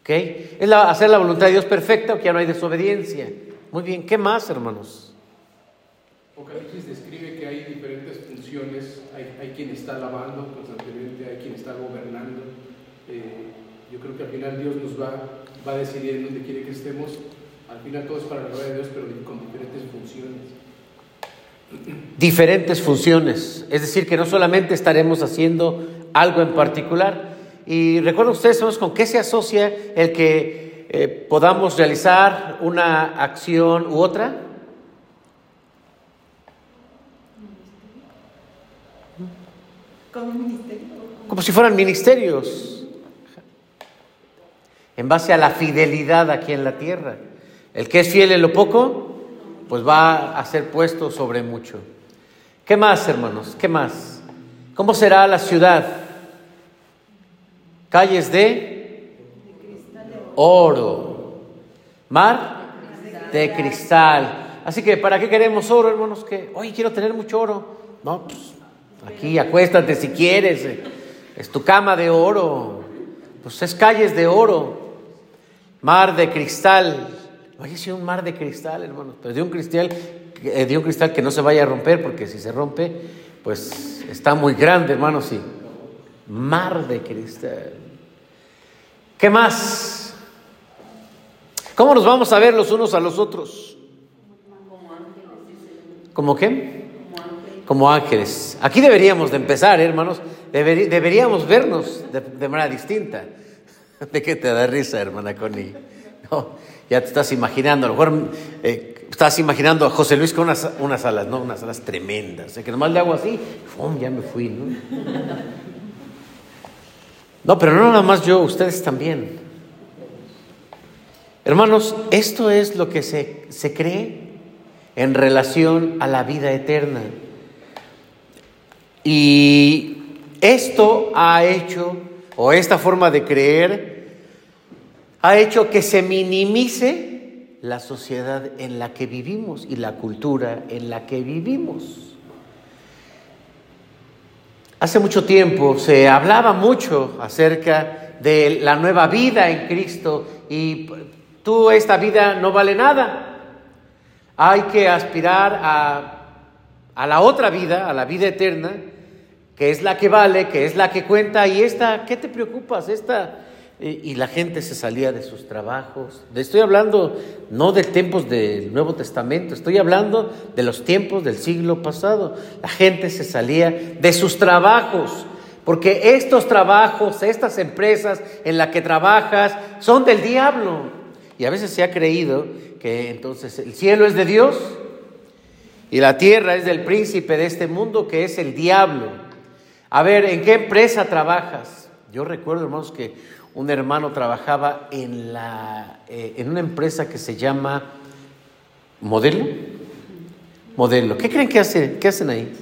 ¿Ok? 0.00 0.10
Es 0.10 0.70
hacer 0.70 1.08
la 1.08 1.16
voluntad 1.16 1.46
de 1.46 1.52
Dios 1.52 1.64
perfecta, 1.64 2.18
que 2.18 2.24
ya 2.24 2.34
no 2.34 2.40
hay 2.40 2.46
desobediencia. 2.46 3.28
Muy 3.74 3.82
bien, 3.82 4.06
¿qué 4.06 4.16
más, 4.16 4.48
hermanos? 4.50 5.12
Apocalipsis 6.34 6.86
describe 6.86 7.40
que 7.40 7.44
hay 7.44 7.64
diferentes 7.64 8.20
funciones. 8.20 9.02
Hay, 9.16 9.34
hay 9.40 9.52
quien 9.56 9.70
está 9.70 9.96
alabando 9.96 10.46
constantemente, 10.54 11.26
hay 11.28 11.38
quien 11.42 11.56
está 11.56 11.72
gobernando. 11.72 12.42
Eh, 13.08 13.50
yo 13.92 13.98
creo 13.98 14.16
que 14.16 14.22
al 14.22 14.28
final 14.28 14.62
Dios 14.62 14.76
nos 14.76 14.92
va, 14.92 15.40
va 15.66 15.72
a 15.72 15.78
decidir 15.78 16.14
en 16.14 16.24
dónde 16.26 16.42
quiere 16.42 16.62
que 16.62 16.70
estemos 16.70 17.18
Al 17.68 17.80
final 17.80 18.06
todo 18.06 18.18
es 18.18 18.24
para 18.24 18.42
la 18.42 18.48
gloria 18.50 18.66
de 18.66 18.74
Dios, 18.74 18.88
pero 18.94 19.06
con 19.24 19.40
diferentes 19.40 19.82
funciones. 19.90 20.40
Diferentes 22.16 22.80
funciones. 22.80 23.66
Es 23.70 23.80
decir, 23.80 24.06
que 24.06 24.16
no 24.16 24.24
solamente 24.24 24.74
estaremos 24.74 25.20
haciendo 25.20 25.84
algo 26.12 26.42
en 26.42 26.54
particular. 26.54 27.34
Y 27.66 27.98
recuerden 27.98 28.34
ustedes, 28.34 28.58
hermanos, 28.58 28.78
con 28.78 28.94
qué 28.94 29.04
se 29.04 29.18
asocia 29.18 29.74
el 29.96 30.12
que 30.12 30.63
eh, 30.96 31.08
podamos 31.08 31.76
realizar 31.76 32.58
una 32.60 33.20
acción 33.20 33.92
u 33.92 33.98
otra. 33.98 34.32
Como 41.26 41.42
si 41.42 41.50
fueran 41.50 41.74
ministerios. 41.74 42.86
En 44.96 45.08
base 45.08 45.32
a 45.32 45.36
la 45.36 45.50
fidelidad 45.50 46.30
aquí 46.30 46.52
en 46.52 46.62
la 46.62 46.78
tierra. 46.78 47.16
El 47.74 47.88
que 47.88 47.98
es 47.98 48.12
fiel 48.12 48.30
en 48.30 48.40
lo 48.40 48.52
poco, 48.52 49.16
pues 49.68 49.84
va 49.84 50.38
a 50.38 50.44
ser 50.44 50.70
puesto 50.70 51.10
sobre 51.10 51.42
mucho. 51.42 51.80
¿Qué 52.64 52.76
más, 52.76 53.08
hermanos? 53.08 53.56
¿Qué 53.58 53.66
más? 53.66 54.22
¿Cómo 54.76 54.94
será 54.94 55.26
la 55.26 55.40
ciudad? 55.40 55.88
Calles 57.90 58.30
de 58.30 58.73
oro. 60.36 61.40
Mar 62.08 62.74
de 63.32 63.52
cristal. 63.52 64.62
Así 64.64 64.82
que, 64.82 64.96
¿para 64.96 65.18
qué 65.18 65.28
queremos 65.28 65.70
oro, 65.70 65.88
hermanos? 65.88 66.24
Que, 66.24 66.50
hoy 66.54 66.72
quiero 66.72 66.92
tener 66.92 67.12
mucho 67.12 67.40
oro. 67.40 67.66
No, 68.02 68.22
pues 68.24 68.54
aquí 69.06 69.38
acuéstate 69.38 69.94
si 69.94 70.08
quieres. 70.08 70.66
Es 71.36 71.50
tu 71.50 71.62
cama 71.62 71.96
de 71.96 72.10
oro. 72.10 72.84
Pues 73.42 73.60
es 73.62 73.74
calles 73.74 74.16
de 74.16 74.26
oro. 74.26 74.94
Mar 75.82 76.16
de 76.16 76.30
cristal. 76.30 77.08
Oye, 77.58 77.76
sí, 77.76 77.90
un 77.90 78.04
mar 78.04 78.24
de 78.24 78.34
cristal, 78.34 78.82
hermanos. 78.82 79.16
Pero 79.20 79.34
de 79.34 79.42
un 79.42 79.50
cristal, 79.50 79.90
eh, 80.42 80.66
de 80.66 80.78
un 80.78 80.82
cristal 80.82 81.12
que 81.12 81.22
no 81.22 81.30
se 81.30 81.40
vaya 81.40 81.62
a 81.62 81.66
romper, 81.66 82.02
porque 82.02 82.26
si 82.26 82.38
se 82.38 82.50
rompe, 82.52 82.90
pues 83.42 84.02
está 84.08 84.34
muy 84.34 84.54
grande, 84.54 84.94
hermanos, 84.94 85.26
sí. 85.26 85.40
Mar 86.28 86.88
de 86.88 87.00
cristal. 87.00 87.74
¿Qué 89.18 89.28
más? 89.28 90.03
¿Cómo 91.74 91.94
nos 91.94 92.04
vamos 92.04 92.32
a 92.32 92.38
ver 92.38 92.54
los 92.54 92.70
unos 92.70 92.94
a 92.94 93.00
los 93.00 93.18
otros? 93.18 93.76
¿Cómo 96.12 96.36
qué? 96.36 96.84
Como 97.66 97.90
ángeles. 97.90 98.56
Aquí 98.60 98.80
deberíamos 98.80 99.30
de 99.30 99.36
empezar, 99.36 99.80
¿eh, 99.80 99.84
hermanos. 99.84 100.20
deberíamos 100.52 101.48
vernos 101.48 102.04
de, 102.12 102.48
manera 102.48 102.70
distinta. 102.70 103.24
¿De 104.12 104.22
qué 104.22 104.36
te 104.36 104.48
da 104.48 104.66
risa, 104.66 105.00
hermana 105.00 105.34
Connie? 105.34 105.74
ya 106.90 107.00
te 107.00 107.06
estás 107.06 107.32
imaginando, 107.32 107.86
a 107.86 107.90
lo 107.90 107.94
mejor 107.94 108.28
eh, 108.62 109.06
estás 109.10 109.38
imaginando 109.38 109.86
a 109.86 109.90
José 109.90 110.16
Luis 110.16 110.32
con 110.32 110.44
unas, 110.44 110.68
unas 110.78 111.04
alas, 111.04 111.26
¿no? 111.26 111.40
Unas 111.40 111.62
alas 111.62 111.80
tremendas. 111.80 112.58
que 112.58 112.70
nomás 112.70 112.92
le 112.92 113.00
hago 113.00 113.12
así, 113.12 113.38
¡fum! 113.76 113.98
ya 113.98 114.10
me 114.10 114.22
fui, 114.22 114.48
¿no? 114.48 114.76
No, 117.44 117.58
pero 117.58 117.74
no 117.74 117.88
nada 117.90 118.00
más 118.00 118.24
yo, 118.24 118.40
ustedes 118.40 118.82
también. 118.82 119.43
Hermanos, 121.44 121.94
esto 122.10 122.50
es 122.50 122.74
lo 122.76 122.88
que 122.88 123.02
se, 123.02 123.44
se 123.50 123.74
cree 123.74 124.18
en 124.96 125.12
relación 125.12 125.96
a 126.00 126.06
la 126.06 126.22
vida 126.22 126.52
eterna. 126.52 127.02
Y 129.02 129.98
esto 130.40 131.12
ha 131.14 131.44
hecho, 131.44 131.96
o 132.36 132.52
esta 132.52 132.78
forma 132.78 133.10
de 133.10 133.24
creer, 133.24 133.94
ha 135.20 135.38
hecho 135.38 135.68
que 135.68 135.82
se 135.82 136.00
minimice 136.00 137.58
la 137.60 137.80
sociedad 137.80 138.50
en 138.58 138.78
la 138.78 138.94
que 138.94 139.06
vivimos 139.06 139.66
y 139.68 139.76
la 139.76 139.92
cultura 139.92 140.64
en 140.68 140.88
la 140.88 141.06
que 141.06 141.20
vivimos. 141.20 142.14
Hace 144.80 144.98
mucho 144.98 145.24
tiempo 145.24 145.78
se 145.78 146.08
hablaba 146.08 146.52
mucho 146.52 147.16
acerca 147.20 148.16
de 148.20 148.60
la 148.62 148.76
nueva 148.76 149.06
vida 149.06 149.50
en 149.50 149.66
Cristo 149.66 150.26
y 150.48 150.90
tú 151.44 151.70
esta 151.70 151.96
vida 151.96 152.34
no 152.34 152.50
vale 152.50 152.74
nada. 152.74 153.36
Hay 154.36 154.62
que 154.62 154.88
aspirar 154.88 155.60
a, 155.62 156.12
a 156.96 157.06
la 157.06 157.20
otra 157.20 157.50
vida, 157.50 157.88
a 157.88 157.92
la 157.92 158.04
vida 158.04 158.26
eterna, 158.26 158.72
que 159.54 159.70
es 159.70 159.82
la 159.82 159.96
que 159.96 160.08
vale, 160.08 160.48
que 160.48 160.64
es 160.64 160.74
la 160.74 160.90
que 160.90 161.04
cuenta 161.04 161.46
y 161.46 161.62
esta, 161.62 162.04
¿qué 162.04 162.16
te 162.16 162.28
preocupas? 162.28 162.88
Esta 162.88 163.44
y 163.80 164.14
la 164.14 164.28
gente 164.28 164.62
se 164.62 164.74
salía 164.74 165.12
de 165.12 165.22
sus 165.22 165.48
trabajos. 165.48 166.22
Estoy 166.34 166.60
hablando 166.60 167.20
no 167.50 167.72
de 167.72 167.82
tiempos 167.82 168.28
del 168.30 168.72
Nuevo 168.72 168.94
Testamento, 168.94 169.52
estoy 169.52 169.78
hablando 169.78 170.32
de 170.54 170.62
los 170.62 170.84
tiempos 170.84 171.24
del 171.24 171.36
siglo 171.36 171.82
pasado. 171.82 172.36
La 172.62 172.68
gente 172.68 173.10
se 173.10 173.24
salía 173.24 173.70
de 173.70 174.12
sus 174.12 174.38
trabajos, 174.38 175.26
porque 175.64 176.14
estos 176.14 176.46
trabajos, 176.46 177.22
estas 177.22 177.58
empresas 177.58 178.22
en 178.44 178.58
las 178.58 178.68
que 178.68 178.80
trabajas 178.80 179.56
son 179.80 180.04
del 180.04 180.22
diablo. 180.22 181.03
Y 181.38 181.44
a 181.44 181.50
veces 181.50 181.70
se 181.70 181.82
ha 181.82 181.90
creído 181.90 182.46
que 182.80 183.10
entonces 183.10 183.58
el 183.58 183.74
cielo 183.74 184.06
es 184.06 184.14
de 184.14 184.24
Dios 184.24 184.56
y 185.90 186.00
la 186.00 186.18
tierra 186.18 186.56
es 186.56 186.64
del 186.64 186.84
príncipe 186.84 187.36
de 187.36 187.46
este 187.46 187.66
mundo 187.66 188.08
que 188.08 188.24
es 188.24 188.38
el 188.38 188.54
diablo. 188.54 189.08
A 189.90 190.02
ver, 190.02 190.24
¿en 190.24 190.42
qué 190.42 190.54
empresa 190.54 191.06
trabajas? 191.06 191.88
Yo 192.12 192.24
recuerdo, 192.24 192.64
hermanos, 192.64 192.92
que 192.92 193.14
un 193.54 193.70
hermano 193.70 194.12
trabajaba 194.12 194.88
en, 194.90 195.32
la, 195.32 196.00
eh, 196.08 196.34
en 196.36 196.50
una 196.50 196.60
empresa 196.60 197.08
que 197.08 197.18
se 197.18 197.36
llama 197.36 197.92
Modelo. 199.00 199.46
Modelo. 200.76 201.16
¿Qué 201.16 201.30
creen 201.30 201.48
que, 201.48 201.60
hace, 201.60 201.98
qué 202.00 202.08
hacen 202.08 202.30
ahí? 202.30 202.52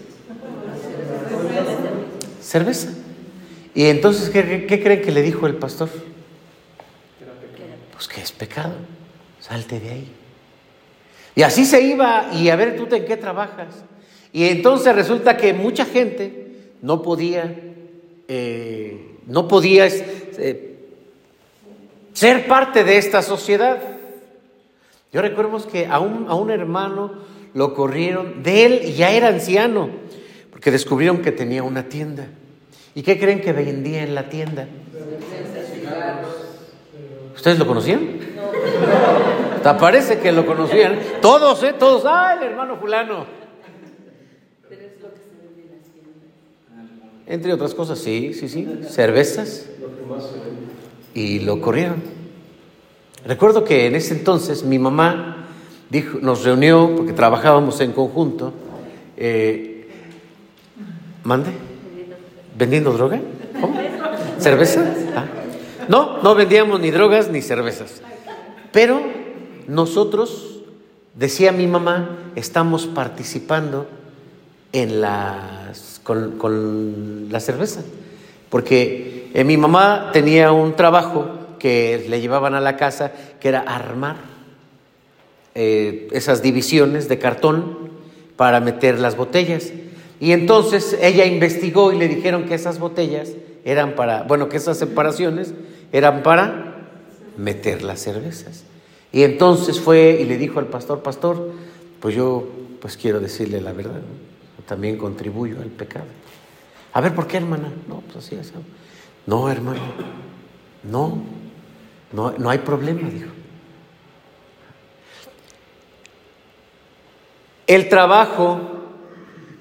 Cerveza. 2.40 2.90
Y 3.74 3.84
entonces, 3.86 4.28
¿qué, 4.28 4.66
¿qué, 4.66 4.82
creen 4.82 5.00
que 5.00 5.10
le 5.10 5.22
dijo 5.22 5.46
el 5.46 5.54
pastor? 5.54 5.88
Pues 8.02 8.16
que 8.16 8.20
es 8.20 8.32
pecado. 8.32 8.74
Salte 9.38 9.78
de 9.78 9.90
ahí. 9.90 10.12
Y 11.36 11.42
así 11.42 11.64
se 11.64 11.82
iba, 11.82 12.30
y 12.32 12.48
a 12.48 12.56
ver 12.56 12.76
tú 12.76 12.92
en 12.92 13.04
qué 13.04 13.16
trabajas. 13.16 13.84
Y 14.32 14.48
entonces 14.48 14.92
resulta 14.92 15.36
que 15.36 15.54
mucha 15.54 15.84
gente 15.84 16.72
no 16.82 17.00
podía, 17.00 17.54
eh, 18.26 19.18
no 19.26 19.46
podía 19.46 19.86
eh, 19.86 20.78
ser 22.12 22.48
parte 22.48 22.82
de 22.82 22.98
esta 22.98 23.22
sociedad. 23.22 23.80
Yo 25.12 25.22
recuerdo 25.22 25.64
que 25.68 25.86
a 25.86 26.00
un, 26.00 26.26
a 26.28 26.34
un 26.34 26.50
hermano 26.50 27.12
lo 27.54 27.72
corrieron, 27.72 28.42
de 28.42 28.64
él 28.66 28.94
ya 28.96 29.12
era 29.12 29.28
anciano, 29.28 29.90
porque 30.50 30.72
descubrieron 30.72 31.22
que 31.22 31.30
tenía 31.30 31.62
una 31.62 31.88
tienda. 31.88 32.26
¿Y 32.96 33.02
qué 33.02 33.16
creen 33.16 33.40
que 33.40 33.52
vendía 33.52 34.02
en 34.02 34.16
la 34.16 34.28
tienda? 34.28 34.66
¿Ustedes 37.42 37.58
lo 37.58 37.66
conocían? 37.66 38.06
No. 39.64 39.76
Parece 39.76 40.20
que 40.20 40.30
lo 40.30 40.46
conocían. 40.46 40.96
Todos, 41.20 41.60
¿eh? 41.64 41.74
Todos. 41.76 42.04
¡Ah, 42.06 42.36
el 42.38 42.44
hermano 42.50 42.76
fulano! 42.76 43.26
Entre 47.26 47.52
otras 47.52 47.74
cosas, 47.74 47.98
sí, 47.98 48.32
sí, 48.32 48.48
sí. 48.48 48.82
Cervezas 48.88 49.66
y 51.14 51.40
lo 51.40 51.60
corrieron. 51.60 52.00
Recuerdo 53.26 53.64
que 53.64 53.88
en 53.88 53.96
ese 53.96 54.14
entonces 54.14 54.62
mi 54.62 54.78
mamá 54.78 55.48
nos 56.20 56.44
reunió 56.44 56.94
porque 56.94 57.12
trabajábamos 57.12 57.80
en 57.80 57.90
conjunto. 57.90 58.52
Eh, 59.16 59.88
¿Mande? 61.24 61.50
¿Vendiendo 62.56 62.92
droga? 62.92 63.20
¿Cómo? 63.60 63.80
¿Cerveza? 64.38 64.94
Ah. 65.16 65.41
No, 65.88 66.22
no 66.22 66.34
vendíamos 66.34 66.80
ni 66.80 66.90
drogas 66.90 67.30
ni 67.30 67.42
cervezas. 67.42 68.02
Pero 68.72 69.00
nosotros, 69.66 70.60
decía 71.14 71.52
mi 71.52 71.66
mamá, 71.66 72.18
estamos 72.36 72.86
participando 72.86 73.86
en 74.72 75.00
las, 75.00 76.00
con, 76.02 76.38
con 76.38 77.28
la 77.30 77.40
cerveza. 77.40 77.82
Porque 78.48 79.30
eh, 79.34 79.44
mi 79.44 79.56
mamá 79.56 80.10
tenía 80.12 80.52
un 80.52 80.74
trabajo 80.74 81.26
que 81.58 82.04
le 82.08 82.20
llevaban 82.20 82.54
a 82.54 82.60
la 82.60 82.76
casa, 82.76 83.12
que 83.40 83.48
era 83.48 83.60
armar 83.60 84.16
eh, 85.54 86.08
esas 86.12 86.42
divisiones 86.42 87.08
de 87.08 87.18
cartón 87.18 87.90
para 88.36 88.60
meter 88.60 88.98
las 88.98 89.16
botellas. 89.16 89.72
Y 90.18 90.32
entonces 90.32 90.98
ella 91.00 91.24
investigó 91.24 91.92
y 91.92 91.98
le 91.98 92.08
dijeron 92.08 92.44
que 92.44 92.54
esas 92.54 92.78
botellas 92.78 93.30
eran 93.64 93.94
para, 93.94 94.22
bueno, 94.22 94.48
que 94.48 94.56
esas 94.56 94.78
separaciones 94.78 95.54
eran 95.92 96.22
para 96.22 96.88
meter 97.36 97.82
las 97.82 98.00
cervezas. 98.00 98.64
Y 99.12 99.22
entonces 99.22 99.78
fue 99.78 100.18
y 100.20 100.24
le 100.24 100.38
dijo 100.38 100.58
al 100.58 100.66
pastor, 100.66 101.02
pastor, 101.02 101.52
pues 102.00 102.14
yo 102.14 102.48
pues 102.80 102.96
quiero 102.96 103.20
decirle 103.20 103.60
la 103.60 103.72
verdad, 103.72 104.00
también 104.66 104.96
contribuyo 104.96 105.60
al 105.60 105.68
pecado. 105.68 106.06
A 106.94 107.00
ver, 107.00 107.14
¿por 107.14 107.26
qué, 107.26 107.36
hermana? 107.36 107.72
No, 107.88 108.00
pues 108.00 108.24
así 108.24 108.34
es. 108.34 108.52
No, 109.26 109.48
hermano, 109.48 109.80
no, 110.82 111.22
no, 112.12 112.32
no 112.32 112.50
hay 112.50 112.58
problema, 112.58 113.08
dijo. 113.08 113.30
el 117.74 117.88
trabajo, 117.88 118.60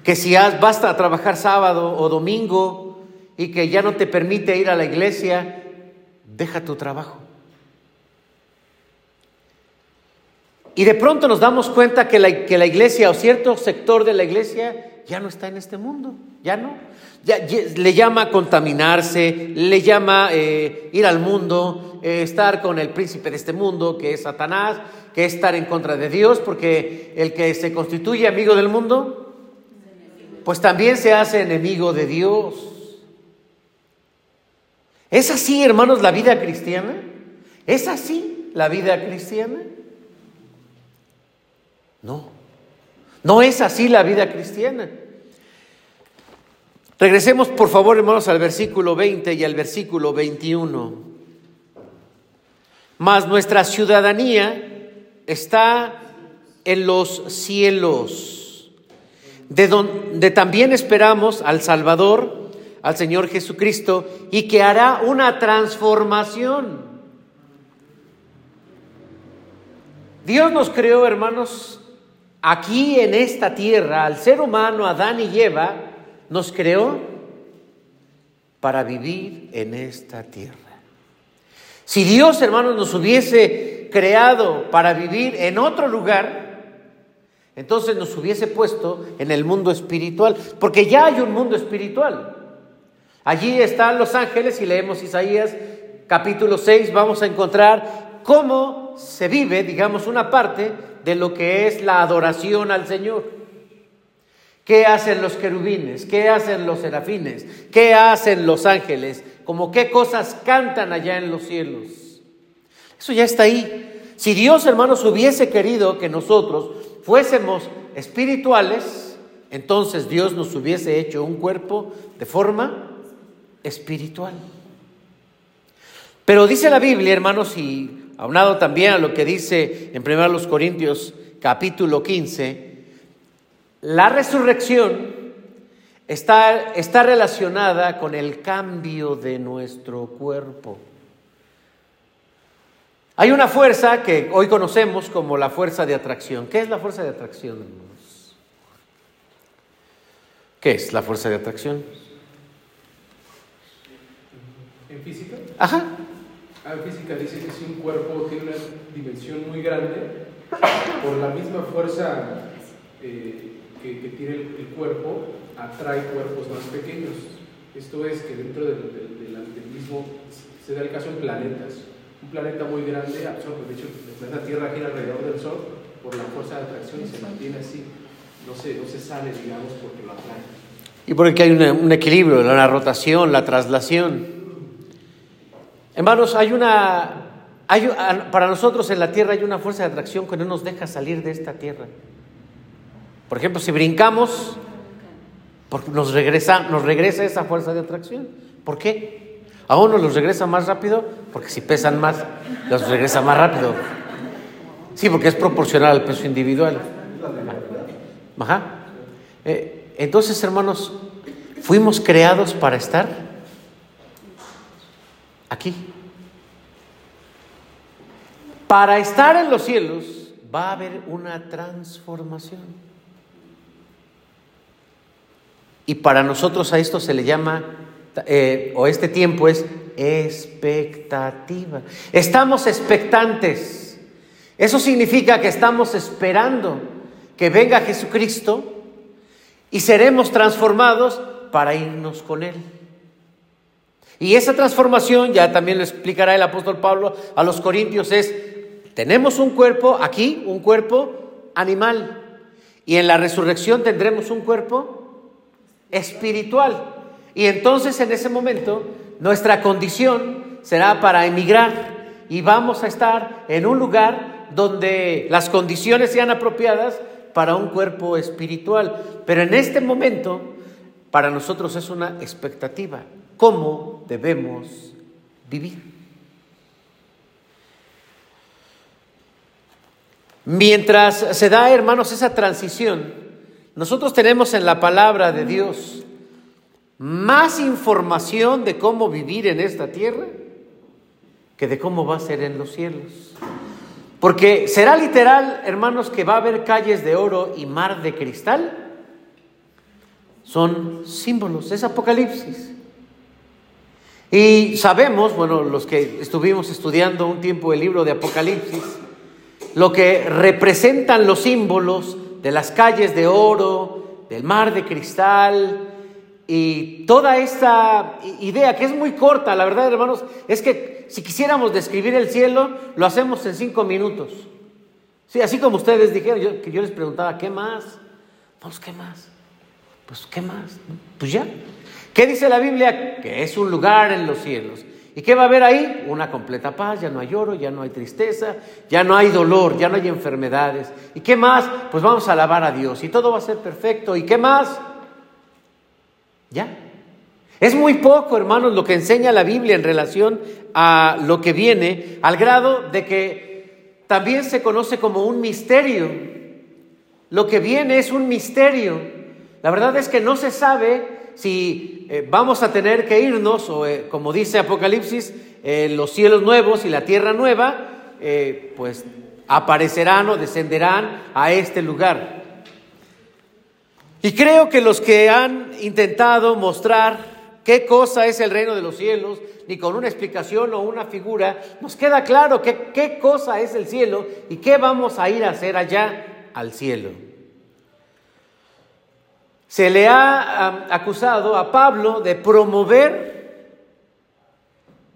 que 0.02 0.16
si 0.16 0.36
has, 0.36 0.60
basta 0.60 0.90
a 0.90 0.96
trabajar 0.96 1.36
sábado 1.36 1.96
o 1.96 2.08
domingo 2.08 3.04
y 3.36 3.52
que 3.52 3.68
ya 3.68 3.82
no 3.82 3.94
te 3.94 4.06
permite 4.06 4.58
ir 4.58 4.68
a 4.68 4.76
la 4.76 4.84
iglesia, 4.84 5.61
deja 6.24 6.64
tu 6.64 6.76
trabajo. 6.76 7.18
Y 10.74 10.84
de 10.84 10.94
pronto 10.94 11.28
nos 11.28 11.40
damos 11.40 11.68
cuenta 11.68 12.08
que 12.08 12.18
la, 12.18 12.46
que 12.46 12.56
la 12.56 12.66
iglesia 12.66 13.10
o 13.10 13.14
cierto 13.14 13.56
sector 13.56 14.04
de 14.04 14.14
la 14.14 14.24
iglesia 14.24 14.92
ya 15.06 15.20
no 15.20 15.28
está 15.28 15.48
en 15.48 15.56
este 15.56 15.76
mundo, 15.76 16.14
ya 16.42 16.56
no. 16.56 16.74
Le 17.76 17.94
llama 17.94 18.30
contaminarse, 18.30 19.50
le 19.54 19.82
llama 19.82 20.30
eh, 20.32 20.90
ir 20.92 21.06
al 21.06 21.18
mundo, 21.18 22.00
eh, 22.02 22.22
estar 22.22 22.62
con 22.62 22.78
el 22.78 22.88
príncipe 22.88 23.30
de 23.30 23.36
este 23.36 23.52
mundo, 23.52 23.98
que 23.98 24.14
es 24.14 24.22
Satanás, 24.22 24.80
que 25.14 25.24
es 25.24 25.34
estar 25.34 25.54
en 25.54 25.66
contra 25.66 25.96
de 25.96 26.08
Dios, 26.08 26.40
porque 26.40 27.12
el 27.16 27.34
que 27.34 27.52
se 27.54 27.72
constituye 27.72 28.26
amigo 28.26 28.56
del 28.56 28.68
mundo, 28.68 29.34
pues 30.44 30.60
también 30.60 30.96
se 30.96 31.12
hace 31.12 31.42
enemigo 31.42 31.92
de 31.92 32.06
Dios. 32.06 32.71
¿Es 35.12 35.30
así, 35.30 35.62
hermanos, 35.62 36.00
la 36.00 36.10
vida 36.10 36.40
cristiana? 36.40 36.94
¿Es 37.66 37.86
así 37.86 38.50
la 38.54 38.70
vida 38.70 38.98
cristiana? 39.04 39.60
No, 42.00 42.30
no 43.22 43.42
es 43.42 43.60
así 43.60 43.88
la 43.88 44.02
vida 44.04 44.32
cristiana. 44.32 44.88
Regresemos 46.98 47.48
por 47.48 47.68
favor, 47.68 47.98
hermanos, 47.98 48.26
al 48.28 48.38
versículo 48.38 48.96
20 48.96 49.34
y 49.34 49.44
al 49.44 49.54
versículo 49.54 50.14
21. 50.14 50.94
Mas 52.96 53.28
nuestra 53.28 53.64
ciudadanía 53.64 54.88
está 55.26 56.00
en 56.64 56.86
los 56.86 57.24
cielos, 57.28 58.70
de 59.50 59.68
donde 59.68 60.30
también 60.30 60.72
esperamos 60.72 61.42
al 61.42 61.60
Salvador, 61.60 62.41
al 62.82 62.96
Señor 62.96 63.28
Jesucristo, 63.28 64.06
y 64.30 64.48
que 64.48 64.62
hará 64.62 65.02
una 65.06 65.38
transformación. 65.38 66.92
Dios 70.26 70.52
nos 70.52 70.70
creó, 70.70 71.06
hermanos, 71.06 71.80
aquí 72.40 72.98
en 73.00 73.14
esta 73.14 73.54
tierra, 73.54 74.04
al 74.04 74.16
ser 74.16 74.40
humano, 74.40 74.86
Adán 74.86 75.20
y 75.20 75.40
Eva, 75.40 75.74
nos 76.28 76.52
creó 76.52 76.98
para 78.60 78.84
vivir 78.84 79.48
en 79.52 79.74
esta 79.74 80.22
tierra. 80.24 80.56
Si 81.84 82.04
Dios, 82.04 82.40
hermanos, 82.42 82.76
nos 82.76 82.94
hubiese 82.94 83.88
creado 83.92 84.70
para 84.70 84.94
vivir 84.94 85.34
en 85.36 85.58
otro 85.58 85.88
lugar, 85.88 86.42
entonces 87.54 87.96
nos 87.96 88.16
hubiese 88.16 88.46
puesto 88.46 89.06
en 89.18 89.30
el 89.30 89.44
mundo 89.44 89.70
espiritual, 89.70 90.36
porque 90.58 90.86
ya 90.86 91.06
hay 91.06 91.20
un 91.20 91.32
mundo 91.32 91.54
espiritual. 91.54 92.41
Allí 93.24 93.60
están 93.60 93.98
los 93.98 94.14
ángeles 94.14 94.60
y 94.60 94.66
leemos 94.66 95.02
Isaías 95.02 95.54
capítulo 96.08 96.58
6, 96.58 96.92
vamos 96.92 97.22
a 97.22 97.26
encontrar 97.26 98.20
cómo 98.22 98.94
se 98.98 99.28
vive, 99.28 99.62
digamos, 99.62 100.06
una 100.06 100.28
parte 100.28 100.72
de 101.04 101.14
lo 101.14 101.32
que 101.32 101.66
es 101.66 101.82
la 101.82 102.02
adoración 102.02 102.70
al 102.70 102.86
Señor. 102.86 103.24
¿Qué 104.64 104.84
hacen 104.86 105.22
los 105.22 105.34
querubines? 105.34 106.04
¿Qué 106.04 106.28
hacen 106.28 106.66
los 106.66 106.80
serafines? 106.80 107.46
¿Qué 107.72 107.94
hacen 107.94 108.46
los 108.46 108.66
ángeles? 108.66 109.24
Como 109.44 109.72
qué 109.72 109.90
cosas 109.90 110.36
cantan 110.44 110.92
allá 110.92 111.16
en 111.16 111.30
los 111.30 111.44
cielos. 111.44 112.20
Eso 112.98 113.12
ya 113.12 113.24
está 113.24 113.44
ahí. 113.44 114.12
Si 114.16 114.34
Dios, 114.34 114.66
hermanos, 114.66 115.04
hubiese 115.04 115.48
querido 115.48 115.98
que 115.98 116.08
nosotros 116.08 116.72
fuésemos 117.02 117.70
espirituales, 117.96 119.16
entonces 119.50 120.08
Dios 120.08 120.34
nos 120.34 120.54
hubiese 120.54 121.00
hecho 121.00 121.24
un 121.24 121.36
cuerpo 121.36 121.92
de 122.18 122.26
forma 122.26 122.91
espiritual. 123.62 124.34
Pero 126.24 126.46
dice 126.46 126.70
la 126.70 126.78
Biblia, 126.78 127.12
hermanos, 127.12 127.56
y 127.56 128.12
aunado 128.16 128.58
también 128.58 128.92
a 128.92 128.98
lo 128.98 129.12
que 129.12 129.24
dice 129.24 129.90
en 129.92 130.02
1 130.02 130.48
Corintios 130.48 131.14
capítulo 131.40 132.02
15, 132.02 132.72
la 133.82 134.08
resurrección 134.08 135.32
está, 136.06 136.72
está 136.74 137.02
relacionada 137.02 137.98
con 137.98 138.14
el 138.14 138.40
cambio 138.40 139.16
de 139.16 139.38
nuestro 139.38 140.06
cuerpo. 140.06 140.78
Hay 143.16 143.30
una 143.30 143.48
fuerza 143.48 144.02
que 144.02 144.30
hoy 144.32 144.48
conocemos 144.48 145.10
como 145.10 145.36
la 145.36 145.50
fuerza 145.50 145.84
de 145.84 145.94
atracción. 145.94 146.46
¿Qué 146.46 146.60
es 146.60 146.68
la 146.68 146.78
fuerza 146.78 147.02
de 147.02 147.10
atracción, 147.10 147.58
hermanos? 147.58 148.36
¿Qué 150.60 150.70
es 150.72 150.92
la 150.92 151.02
fuerza 151.02 151.28
de 151.28 151.34
atracción? 151.34 151.84
¿En 154.92 155.00
física? 155.00 155.36
Ajá. 155.58 155.84
Ah, 156.66 156.74
en 156.74 156.82
física 156.90 157.16
dice 157.16 157.38
que 157.38 157.50
si 157.50 157.64
un 157.64 157.80
cuerpo 157.80 158.26
tiene 158.28 158.44
una 158.44 158.52
dimensión 158.94 159.48
muy 159.48 159.62
grande, 159.62 160.28
por 161.02 161.16
la 161.16 161.30
misma 161.30 161.62
fuerza 161.62 162.50
eh, 163.02 163.52
que, 163.82 164.08
tiene 164.16 164.34
el, 164.34 164.66
cuerpo 164.76 165.28
atrae 165.56 166.02
cuerpos 166.12 166.48
más 166.50 166.64
pequeños. 166.66 167.16
Esto 167.74 168.06
es 168.06 168.20
que 168.22 168.36
dentro 168.36 168.66
del, 168.66 168.76
mismo 169.72 170.06
se 170.64 170.74
da 170.74 170.82
el 170.82 170.90
caso 170.90 171.08
en 171.08 171.16
planetas. 171.16 171.88
Un 172.22 172.28
planeta 172.28 172.64
muy 172.64 172.82
grande 172.82 173.26
absorbe, 173.26 173.66
de 173.68 173.74
hecho, 173.74 173.88
la 174.30 174.44
Tierra 174.44 174.72
gira 174.74 174.88
alrededor 174.88 175.24
del 175.24 175.40
Sol 175.40 175.56
por 176.02 176.14
la 176.14 176.24
fuerza 176.24 176.56
de 176.56 176.62
atracción 176.64 177.00
y 177.02 177.08
se 177.08 177.22
mantiene 177.22 177.58
así. 177.58 177.84
No 178.46 178.54
se, 178.54 178.74
no 178.74 178.86
se 178.86 179.00
sale, 179.00 179.32
digamos, 179.32 179.72
porque 179.80 180.02
lo 180.04 180.12
atrae. 180.12 180.42
Y 181.06 181.14
porque 181.14 181.42
hay 181.42 181.50
un 181.50 181.90
equilibrio, 181.90 182.42
la 182.42 182.68
rotación, 182.68 183.32
la 183.32 183.44
traslación. 183.44 184.41
Hermanos, 185.94 186.34
hay 186.34 186.52
una, 186.52 187.10
hay, 187.68 187.90
para 188.30 188.46
nosotros 188.46 188.90
en 188.90 188.98
la 188.98 189.12
Tierra 189.12 189.32
hay 189.32 189.44
una 189.44 189.58
fuerza 189.58 189.82
de 189.82 189.90
atracción 189.90 190.26
que 190.26 190.36
no 190.36 190.44
nos 190.44 190.64
deja 190.64 190.86
salir 190.86 191.22
de 191.22 191.30
esta 191.30 191.54
Tierra. 191.54 191.86
Por 193.28 193.38
ejemplo, 193.38 193.60
si 193.60 193.72
brincamos, 193.72 194.56
nos 195.92 196.12
regresa, 196.12 196.60
nos 196.60 196.82
regresa 196.82 197.24
esa 197.24 197.44
fuerza 197.44 197.72
de 197.72 197.80
atracción. 197.80 198.28
¿Por 198.64 198.78
qué? 198.78 199.42
A 199.68 199.76
uno 199.76 199.96
los 199.96 200.14
regresa 200.14 200.46
más 200.46 200.66
rápido 200.66 201.04
porque 201.32 201.48
si 201.48 201.60
pesan 201.60 202.00
más, 202.00 202.24
los 202.68 202.88
regresa 202.88 203.22
más 203.22 203.38
rápido. 203.38 203.74
Sí, 204.94 205.08
porque 205.08 205.28
es 205.28 205.34
proporcional 205.34 205.92
al 205.92 206.04
peso 206.04 206.26
individual. 206.26 206.78
Ajá. 208.38 208.62
Eh, 209.44 209.94
entonces, 209.98 210.42
hermanos, 210.42 210.92
fuimos 211.62 212.00
creados 212.00 212.54
para 212.54 212.76
estar 212.76 213.31
aquí. 215.52 215.74
Para 218.66 218.98
estar 218.98 219.36
en 219.36 219.50
los 219.50 219.62
cielos 219.64 220.32
va 220.54 220.70
a 220.70 220.72
haber 220.72 221.02
una 221.06 221.48
transformación. 221.48 222.60
Y 225.84 225.96
para 225.96 226.22
nosotros 226.22 226.72
a 226.72 226.78
esto 226.78 227.00
se 227.00 227.12
le 227.12 227.24
llama, 227.24 227.64
eh, 228.26 228.72
o 228.76 228.86
este 228.86 229.08
tiempo 229.08 229.48
es 229.48 229.64
expectativa. 229.96 231.82
Estamos 232.12 232.66
expectantes. 232.66 234.00
Eso 234.56 234.78
significa 234.78 235.40
que 235.40 235.48
estamos 235.48 235.94
esperando 235.94 236.80
que 237.36 237.50
venga 237.50 237.80
Jesucristo 237.80 238.84
y 239.70 239.80
seremos 239.80 240.30
transformados 240.30 241.20
para 241.50 241.74
irnos 241.74 242.22
con 242.22 242.42
Él. 242.42 242.54
Y 244.22 244.36
esa 244.36 244.54
transformación, 244.54 245.32
ya 245.32 245.50
también 245.50 245.78
lo 245.78 245.82
explicará 245.82 246.36
el 246.36 246.42
apóstol 246.42 246.76
Pablo 246.76 247.16
a 247.34 247.42
los 247.42 247.60
Corintios, 247.60 248.12
es, 248.12 248.32
tenemos 248.94 249.40
un 249.40 249.50
cuerpo 249.50 249.98
aquí, 250.00 250.44
un 250.46 250.60
cuerpo 250.60 251.50
animal, 251.56 252.22
y 252.86 252.98
en 252.98 253.08
la 253.08 253.16
resurrección 253.16 253.82
tendremos 253.82 254.30
un 254.30 254.42
cuerpo 254.42 255.32
espiritual. 255.90 256.84
Y 257.34 257.46
entonces 257.46 257.98
en 257.98 258.12
ese 258.12 258.28
momento 258.28 258.84
nuestra 259.18 259.60
condición 259.60 260.60
será 260.62 261.00
para 261.00 261.26
emigrar 261.26 261.72
y 262.28 262.42
vamos 262.42 262.84
a 262.84 262.86
estar 262.86 263.44
en 263.48 263.66
un 263.66 263.80
lugar 263.80 264.50
donde 264.54 265.26
las 265.30 265.50
condiciones 265.50 266.12
sean 266.12 266.30
apropiadas 266.30 267.00
para 267.34 267.56
un 267.56 267.70
cuerpo 267.70 268.16
espiritual. 268.16 269.02
Pero 269.26 269.42
en 269.42 269.52
este 269.52 269.80
momento 269.80 270.40
para 271.10 271.28
nosotros 271.28 271.74
es 271.74 271.90
una 271.90 272.18
expectativa. 272.20 273.02
¿Cómo 273.36 274.04
debemos 274.08 274.92
vivir? 275.48 275.92
Mientras 280.44 281.36
se 281.36 281.48
da, 281.48 281.70
hermanos, 281.70 282.12
esa 282.12 282.34
transición, 282.34 283.14
nosotros 283.74 284.12
tenemos 284.12 284.54
en 284.54 284.64
la 284.64 284.80
palabra 284.80 285.32
de 285.32 285.46
Dios 285.46 286.04
más 286.98 287.58
información 287.58 288.64
de 288.64 288.78
cómo 288.78 289.08
vivir 289.08 289.46
en 289.46 289.60
esta 289.60 289.88
tierra 289.88 290.26
que 291.56 291.68
de 291.68 291.78
cómo 291.78 292.04
va 292.04 292.16
a 292.16 292.20
ser 292.20 292.42
en 292.42 292.58
los 292.58 292.72
cielos. 292.72 293.34
Porque 294.18 294.68
será 294.68 294.96
literal, 294.96 295.62
hermanos, 295.64 296.10
que 296.10 296.24
va 296.24 296.34
a 296.34 296.38
haber 296.38 296.64
calles 296.64 297.04
de 297.04 297.16
oro 297.16 297.54
y 297.56 297.66
mar 297.66 298.02
de 298.02 298.14
cristal. 298.14 298.92
Son 300.44 301.02
símbolos, 301.06 301.70
es 301.72 301.84
Apocalipsis. 301.84 302.72
Y 304.32 304.78
sabemos, 304.78 305.36
bueno, 305.36 305.62
los 305.62 305.84
que 305.84 306.22
estuvimos 306.22 306.70
estudiando 306.70 307.26
un 307.26 307.42
tiempo 307.42 307.74
el 307.74 307.80
libro 307.80 308.02
de 308.02 308.12
Apocalipsis, 308.12 308.82
lo 309.74 309.92
que 309.92 310.24
representan 310.24 311.26
los 311.26 311.40
símbolos 311.40 312.16
de 312.40 312.50
las 312.50 312.70
calles 312.70 313.14
de 313.14 313.26
oro, 313.26 314.24
del 314.30 314.42
mar 314.42 314.72
de 314.72 314.86
cristal, 314.86 315.86
y 316.46 317.04
toda 317.04 317.36
esta 317.36 318.20
idea 318.40 318.74
que 318.74 318.86
es 318.86 318.96
muy 318.96 319.12
corta, 319.12 319.54
la 319.54 319.66
verdad, 319.66 319.92
hermanos, 319.92 320.24
es 320.48 320.62
que 320.62 321.06
si 321.10 321.22
quisiéramos 321.22 321.74
describir 321.74 322.14
el 322.14 322.30
cielo, 322.30 322.70
lo 322.96 323.04
hacemos 323.04 323.44
en 323.44 323.54
cinco 323.54 323.84
minutos. 323.84 324.30
Sí, 325.28 325.42
así 325.42 325.58
como 325.58 325.76
ustedes 325.76 326.14
dijeron, 326.14 326.62
que 326.62 326.72
yo 326.72 326.80
les 326.80 326.90
preguntaba, 326.90 327.36
¿qué 327.36 327.50
más? 327.50 327.84
Pues, 328.60 328.80
¿qué 328.80 328.92
más? 328.92 329.28
Pues, 330.06 330.26
¿qué 330.30 330.40
más? 330.40 330.78
Pues 331.18 331.32
ya. 331.32 331.46
¿Qué 332.12 332.26
dice 332.26 332.48
la 332.48 332.58
Biblia? 332.58 333.16
Que 333.20 333.42
es 333.42 333.56
un 333.56 333.70
lugar 333.70 334.12
en 334.12 334.26
los 334.26 334.38
cielos. 334.38 334.84
¿Y 335.14 335.20
qué 335.20 335.34
va 335.34 335.42
a 335.42 335.44
haber 335.46 335.62
ahí? 335.62 336.04
Una 336.08 336.30
completa 336.30 336.74
paz, 336.74 337.02
ya 337.02 337.10
no 337.10 337.20
hay 337.20 337.34
oro, 337.34 337.54
ya 337.54 337.70
no 337.70 337.82
hay 337.82 337.90
tristeza, 337.90 338.56
ya 338.88 339.04
no 339.04 339.16
hay 339.16 339.28
dolor, 339.28 339.76
ya 339.76 339.88
no 339.88 339.96
hay 339.96 340.08
enfermedades. 340.08 340.90
¿Y 341.14 341.20
qué 341.20 341.36
más? 341.36 341.68
Pues 341.90 342.02
vamos 342.02 342.28
a 342.28 342.32
alabar 342.32 342.64
a 342.64 342.72
Dios 342.72 343.04
y 343.04 343.08
todo 343.08 343.30
va 343.30 343.38
a 343.38 343.42
ser 343.42 343.58
perfecto. 343.58 344.16
¿Y 344.16 344.24
qué 344.24 344.38
más? 344.38 344.80
Ya. 346.50 346.78
Es 347.60 347.74
muy 347.74 347.94
poco, 347.94 348.36
hermanos, 348.36 348.74
lo 348.74 348.84
que 348.84 348.94
enseña 348.94 349.32
la 349.32 349.44
Biblia 349.44 349.74
en 349.74 349.84
relación 349.84 350.40
a 350.74 351.18
lo 351.24 351.40
que 351.40 351.52
viene, 351.52 352.18
al 352.22 352.36
grado 352.36 352.90
de 352.90 353.04
que 353.04 354.02
también 354.06 354.44
se 354.44 354.62
conoce 354.62 354.98
como 354.98 355.24
un 355.26 355.40
misterio. 355.40 356.10
Lo 357.30 357.46
que 357.46 357.60
viene 357.60 357.98
es 357.98 358.10
un 358.10 358.28
misterio. 358.28 359.00
La 359.62 359.70
verdad 359.70 359.96
es 359.96 360.08
que 360.08 360.20
no 360.20 360.36
se 360.36 360.50
sabe 360.50 361.21
si 361.34 362.06
eh, 362.10 362.26
vamos 362.28 362.62
a 362.62 362.72
tener 362.72 363.06
que 363.06 363.20
irnos, 363.20 363.68
o 363.68 363.86
eh, 363.86 364.06
como 364.10 364.32
dice 364.32 364.58
Apocalipsis, 364.58 365.34
eh, 365.64 365.88
los 365.94 366.12
cielos 366.12 366.42
nuevos 366.42 366.84
y 366.84 366.88
la 366.88 367.04
tierra 367.04 367.32
nueva, 367.32 367.88
pues 368.76 369.04
aparecerán 369.48 370.28
o 370.28 370.36
descenderán 370.36 371.24
a 371.34 371.52
este 371.52 371.82
lugar. 371.82 372.42
Y 374.22 374.32
creo 374.32 374.68
que 374.68 374.80
los 374.80 375.00
que 375.00 375.28
han 375.28 375.72
intentado 375.80 376.54
mostrar 376.54 377.18
qué 377.64 377.84
cosa 377.84 378.26
es 378.26 378.38
el 378.38 378.50
reino 378.50 378.76
de 378.76 378.82
los 378.82 378.96
cielos, 378.96 379.40
ni 379.66 379.76
con 379.76 379.96
una 379.96 380.06
explicación 380.06 380.72
o 380.72 380.80
una 380.82 381.06
figura, 381.06 381.60
nos 381.80 381.96
queda 381.96 382.22
claro 382.22 382.62
qué 382.62 383.18
cosa 383.20 383.60
es 383.60 383.74
el 383.74 383.88
cielo 383.88 384.24
y 384.48 384.58
qué 384.58 384.76
vamos 384.76 385.18
a 385.18 385.28
ir 385.28 385.44
a 385.44 385.50
hacer 385.50 385.76
allá 385.76 386.48
al 386.54 386.72
cielo. 386.72 387.10
Se 389.72 389.88
le 389.88 390.06
ha 390.06 390.94
acusado 390.94 391.56
a 391.56 391.72
Pablo 391.72 392.20
de 392.20 392.34
promover 392.34 393.78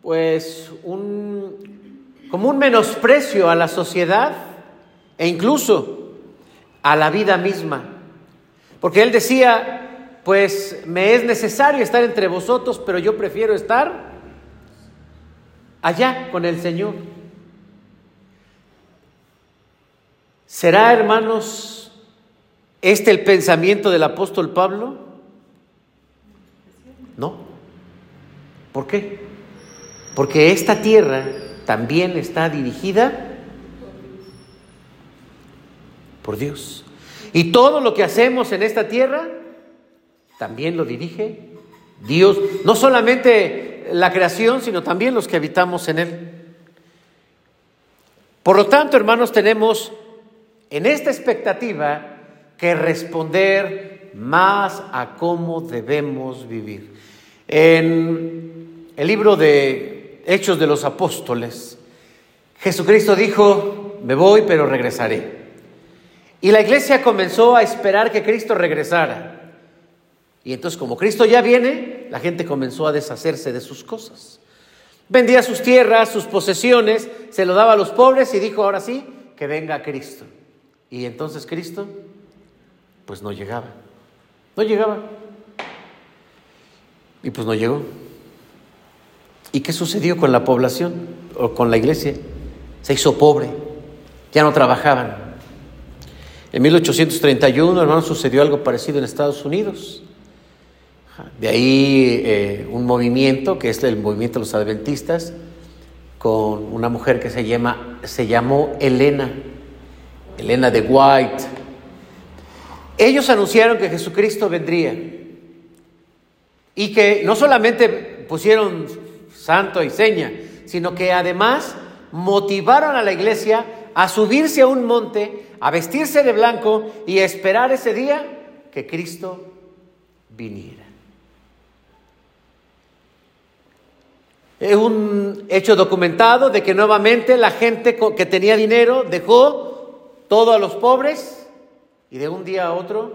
pues 0.00 0.72
como 2.30 2.48
un 2.48 2.56
menosprecio 2.56 3.50
a 3.50 3.54
la 3.54 3.68
sociedad 3.68 4.32
e 5.18 5.28
incluso 5.28 6.12
a 6.82 6.96
la 6.96 7.10
vida 7.10 7.36
misma. 7.36 7.82
Porque 8.80 9.02
él 9.02 9.12
decía, 9.12 10.20
pues 10.24 10.84
me 10.86 11.12
es 11.12 11.22
necesario 11.22 11.82
estar 11.82 12.02
entre 12.02 12.26
vosotros, 12.26 12.78
pero 12.78 12.98
yo 12.98 13.14
prefiero 13.18 13.54
estar 13.54 14.12
allá 15.82 16.30
con 16.32 16.46
el 16.46 16.62
Señor. 16.62 16.94
¿Será, 20.46 20.94
hermanos, 20.94 21.86
este 22.90 23.11
el 23.11 23.25
pensamiento 23.25 23.90
del 23.90 24.05
apóstol 24.05 24.51
Pablo? 24.51 24.96
No. 27.16 27.38
¿Por 28.72 28.87
qué? 28.87 29.18
Porque 30.14 30.53
esta 30.53 30.81
tierra 30.83 31.25
también 31.64 32.16
está 32.16 32.49
dirigida 32.49 33.38
por 36.22 36.37
Dios. 36.37 36.85
Y 37.33 37.51
todo 37.51 37.81
lo 37.81 37.92
que 37.92 38.05
hacemos 38.05 38.53
en 38.53 38.62
esta 38.62 38.87
tierra 38.87 39.29
también 40.38 40.77
lo 40.77 40.85
dirige 40.85 41.51
Dios, 42.07 42.38
no 42.64 42.77
solamente 42.77 43.88
la 43.92 44.12
creación, 44.12 44.62
sino 44.62 44.83
también 44.83 45.14
los 45.14 45.27
que 45.27 45.37
habitamos 45.37 45.88
en 45.88 45.99
Él. 45.99 46.31
Por 48.42 48.57
lo 48.57 48.66
tanto, 48.66 48.96
hermanos, 48.96 49.33
tenemos 49.33 49.92
en 50.70 50.87
esta 50.87 51.11
expectativa 51.11 52.15
que 52.56 52.74
responder 52.74 54.10
más 54.14 54.82
a 54.92 55.16
cómo 55.18 55.60
debemos 55.60 56.48
vivir. 56.48 56.94
En 57.48 58.86
el 58.96 59.06
libro 59.06 59.36
de 59.36 60.22
Hechos 60.26 60.58
de 60.58 60.66
los 60.66 60.84
Apóstoles, 60.84 61.78
Jesucristo 62.58 63.14
dijo, 63.14 63.98
me 64.02 64.14
voy, 64.14 64.42
pero 64.46 64.66
regresaré. 64.66 65.36
Y 66.40 66.50
la 66.50 66.60
iglesia 66.60 67.02
comenzó 67.02 67.56
a 67.56 67.62
esperar 67.62 68.10
que 68.10 68.22
Cristo 68.22 68.54
regresara. 68.54 69.52
Y 70.44 70.52
entonces 70.52 70.78
como 70.78 70.96
Cristo 70.96 71.24
ya 71.24 71.42
viene, 71.42 72.06
la 72.10 72.20
gente 72.20 72.44
comenzó 72.44 72.86
a 72.86 72.92
deshacerse 72.92 73.52
de 73.52 73.60
sus 73.60 73.84
cosas. 73.84 74.40
Vendía 75.08 75.42
sus 75.42 75.62
tierras, 75.62 76.08
sus 76.08 76.24
posesiones, 76.24 77.08
se 77.30 77.46
lo 77.46 77.54
daba 77.54 77.72
a 77.74 77.76
los 77.76 77.90
pobres 77.90 78.32
y 78.34 78.38
dijo, 78.38 78.64
ahora 78.64 78.80
sí, 78.80 79.04
que 79.36 79.46
venga 79.46 79.82
Cristo. 79.82 80.24
Y 80.90 81.04
entonces 81.04 81.46
Cristo, 81.46 81.86
pues 83.06 83.22
no 83.22 83.32
llegaba. 83.32 83.68
No 84.56 84.62
llegaba. 84.62 84.98
Y 87.22 87.30
pues 87.30 87.46
no 87.46 87.54
llegó. 87.54 87.82
¿Y 89.52 89.60
qué 89.60 89.72
sucedió 89.72 90.16
con 90.16 90.32
la 90.32 90.44
población 90.44 91.08
o 91.38 91.54
con 91.54 91.70
la 91.70 91.78
iglesia? 91.78 92.14
Se 92.82 92.92
hizo 92.92 93.16
pobre, 93.16 93.48
ya 94.32 94.42
no 94.42 94.52
trabajaban, 94.52 95.26
en 96.56 96.62
1831, 96.62 97.82
hermano, 97.82 98.00
sucedió 98.00 98.40
algo 98.40 98.64
parecido 98.64 98.96
en 98.96 99.04
Estados 99.04 99.44
Unidos. 99.44 100.02
De 101.38 101.48
ahí 101.48 102.22
eh, 102.24 102.68
un 102.70 102.86
movimiento, 102.86 103.58
que 103.58 103.68
es 103.68 103.84
el 103.84 103.98
movimiento 103.98 104.38
de 104.38 104.46
los 104.46 104.54
adventistas, 104.54 105.34
con 106.18 106.72
una 106.72 106.88
mujer 106.88 107.20
que 107.20 107.28
se, 107.28 107.44
llama, 107.44 107.98
se 108.04 108.26
llamó 108.26 108.74
Elena, 108.80 109.30
Elena 110.38 110.70
de 110.70 110.80
White. 110.80 111.44
Ellos 112.98 113.28
anunciaron 113.28 113.78
que 113.78 113.90
Jesucristo 113.90 114.48
vendría 114.48 114.94
y 116.74 116.92
que 116.92 117.22
no 117.24 117.37
solamente 117.37 117.88
pusieron 118.28 118.87
santo 119.35 119.82
y 119.82 119.90
seña, 119.90 120.32
sino 120.64 120.94
que 120.94 121.12
además 121.12 121.74
motivaron 122.12 122.96
a 122.96 123.02
la 123.02 123.12
iglesia 123.12 123.64
a 123.94 124.09
subirse 124.09 124.62
a 124.62 124.66
un 124.66 124.85
monte, 124.85 125.46
a 125.61 125.70
vestirse 125.70 126.22
de 126.22 126.32
blanco 126.32 126.90
y 127.06 127.18
a 127.18 127.24
esperar 127.24 127.72
ese 127.72 127.92
día 127.92 128.24
que 128.70 128.87
Cristo 128.87 129.44
viniera. 130.30 130.85
Es 134.59 134.74
un 134.74 135.46
hecho 135.50 135.76
documentado 135.76 136.48
de 136.48 136.62
que 136.62 136.74
nuevamente 136.74 137.37
la 137.37 137.50
gente 137.50 137.96
que 138.16 138.26
tenía 138.26 138.56
dinero 138.56 139.04
dejó 139.04 140.14
todo 140.28 140.52
a 140.52 140.59
los 140.59 140.74
pobres 140.76 141.45
y 142.16 142.18
de 142.18 142.31
un 142.31 142.46
día 142.46 142.68
a 142.68 142.72
otro 142.72 143.14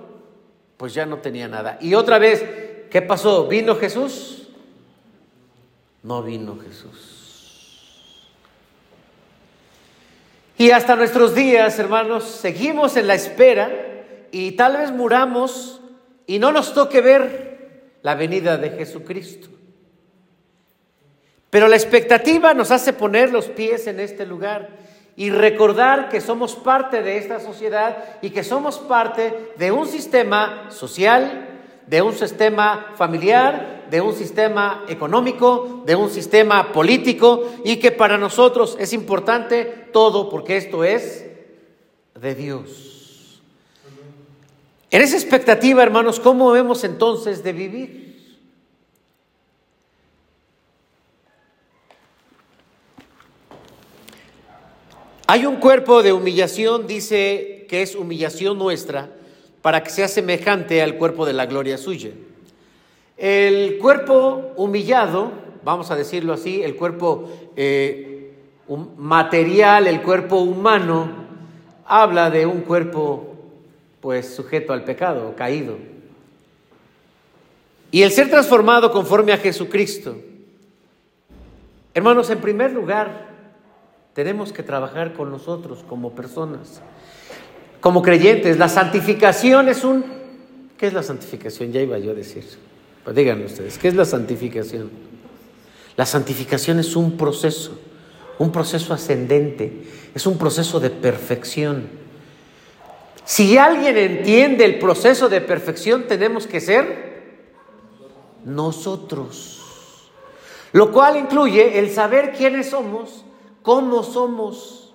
pues 0.77 0.93
ya 0.93 1.07
no 1.07 1.17
tenía 1.17 1.47
nada. 1.47 1.79
Y 1.81 1.95
otra 1.95 2.19
vez, 2.19 2.45
¿qué 2.91 3.01
pasó? 3.01 3.47
¿Vino 3.47 3.75
Jesús? 3.75 4.49
No 6.03 6.21
vino 6.21 6.59
Jesús. 6.59 7.71
Y 10.55 10.69
hasta 10.69 10.95
nuestros 10.95 11.33
días, 11.33 11.79
hermanos, 11.79 12.23
seguimos 12.25 12.95
en 12.95 13.07
la 13.07 13.15
espera 13.15 13.71
y 14.31 14.51
tal 14.51 14.77
vez 14.77 14.91
muramos 14.91 15.81
y 16.27 16.37
no 16.37 16.51
nos 16.51 16.75
toque 16.75 17.01
ver 17.01 17.95
la 18.03 18.13
venida 18.13 18.57
de 18.57 18.69
Jesucristo. 18.69 19.47
Pero 21.49 21.67
la 21.67 21.75
expectativa 21.75 22.53
nos 22.53 22.69
hace 22.69 22.93
poner 22.93 23.31
los 23.31 23.45
pies 23.45 23.87
en 23.87 23.99
este 23.99 24.27
lugar 24.27 24.69
y 25.21 25.29
recordar 25.29 26.09
que 26.09 26.19
somos 26.19 26.55
parte 26.55 27.03
de 27.03 27.19
esta 27.19 27.39
sociedad 27.39 27.95
y 28.23 28.31
que 28.31 28.43
somos 28.43 28.79
parte 28.79 29.53
de 29.55 29.71
un 29.71 29.85
sistema 29.85 30.65
social, 30.71 31.47
de 31.85 32.01
un 32.01 32.13
sistema 32.15 32.87
familiar, 32.95 33.85
de 33.91 34.01
un 34.01 34.15
sistema 34.15 34.83
económico, 34.87 35.83
de 35.85 35.95
un 35.95 36.09
sistema 36.09 36.71
político 36.73 37.43
y 37.63 37.75
que 37.75 37.91
para 37.91 38.17
nosotros 38.17 38.75
es 38.79 38.93
importante 38.93 39.89
todo 39.93 40.27
porque 40.27 40.57
esto 40.57 40.83
es 40.83 41.23
de 42.19 42.33
Dios. 42.33 43.43
En 44.89 45.03
esa 45.03 45.17
expectativa, 45.17 45.83
hermanos, 45.83 46.19
¿cómo 46.19 46.49
vemos 46.49 46.83
entonces 46.83 47.43
de 47.43 47.53
vivir? 47.53 48.00
Hay 55.31 55.45
un 55.45 55.55
cuerpo 55.55 56.03
de 56.03 56.11
humillación, 56.11 56.87
dice 56.87 57.65
que 57.69 57.81
es 57.81 57.95
humillación 57.95 58.57
nuestra, 58.57 59.11
para 59.61 59.81
que 59.81 59.89
sea 59.89 60.09
semejante 60.09 60.81
al 60.81 60.97
cuerpo 60.97 61.25
de 61.25 61.31
la 61.31 61.45
gloria 61.45 61.77
suya. 61.77 62.09
El 63.15 63.77
cuerpo 63.77 64.51
humillado, 64.57 65.31
vamos 65.63 65.89
a 65.89 65.95
decirlo 65.95 66.33
así, 66.33 66.61
el 66.61 66.75
cuerpo 66.75 67.29
eh, 67.55 68.33
material, 68.97 69.87
el 69.87 70.01
cuerpo 70.01 70.35
humano, 70.35 71.09
habla 71.85 72.29
de 72.29 72.45
un 72.45 72.59
cuerpo 72.59 73.33
pues 74.01 74.35
sujeto 74.35 74.73
al 74.73 74.83
pecado, 74.83 75.33
caído. 75.37 75.77
Y 77.89 78.01
el 78.01 78.11
ser 78.11 78.29
transformado 78.29 78.91
conforme 78.91 79.31
a 79.31 79.37
Jesucristo. 79.37 80.13
Hermanos, 81.93 82.29
en 82.29 82.41
primer 82.41 82.73
lugar, 82.73 83.30
tenemos 84.13 84.51
que 84.51 84.63
trabajar 84.63 85.13
con 85.13 85.31
nosotros 85.31 85.83
como 85.87 86.11
personas, 86.11 86.81
como 87.79 88.01
creyentes. 88.01 88.57
La 88.57 88.69
santificación 88.69 89.69
es 89.69 89.83
un... 89.83 90.03
¿Qué 90.77 90.87
es 90.87 90.93
la 90.93 91.03
santificación? 91.03 91.71
Ya 91.71 91.81
iba 91.81 91.97
yo 91.99 92.11
a 92.11 92.15
decir. 92.15 92.43
Pues 93.03 93.15
díganme 93.15 93.45
ustedes, 93.45 93.77
¿qué 93.77 93.87
es 93.87 93.95
la 93.95 94.05
santificación? 94.05 94.91
La 95.97 96.05
santificación 96.05 96.79
es 96.79 96.95
un 96.95 97.17
proceso, 97.17 97.79
un 98.37 98.51
proceso 98.51 98.93
ascendente, 98.93 99.83
es 100.13 100.25
un 100.27 100.37
proceso 100.37 100.79
de 100.79 100.89
perfección. 100.89 101.89
Si 103.25 103.57
alguien 103.57 103.97
entiende 103.97 104.65
el 104.65 104.79
proceso 104.79 105.29
de 105.29 105.41
perfección, 105.41 106.05
tenemos 106.07 106.47
que 106.47 106.59
ser 106.59 107.11
nosotros. 108.45 109.59
Lo 110.73 110.91
cual 110.91 111.17
incluye 111.17 111.79
el 111.79 111.89
saber 111.89 112.33
quiénes 112.33 112.69
somos, 112.69 113.25
cómo 113.61 114.03
somos 114.03 114.93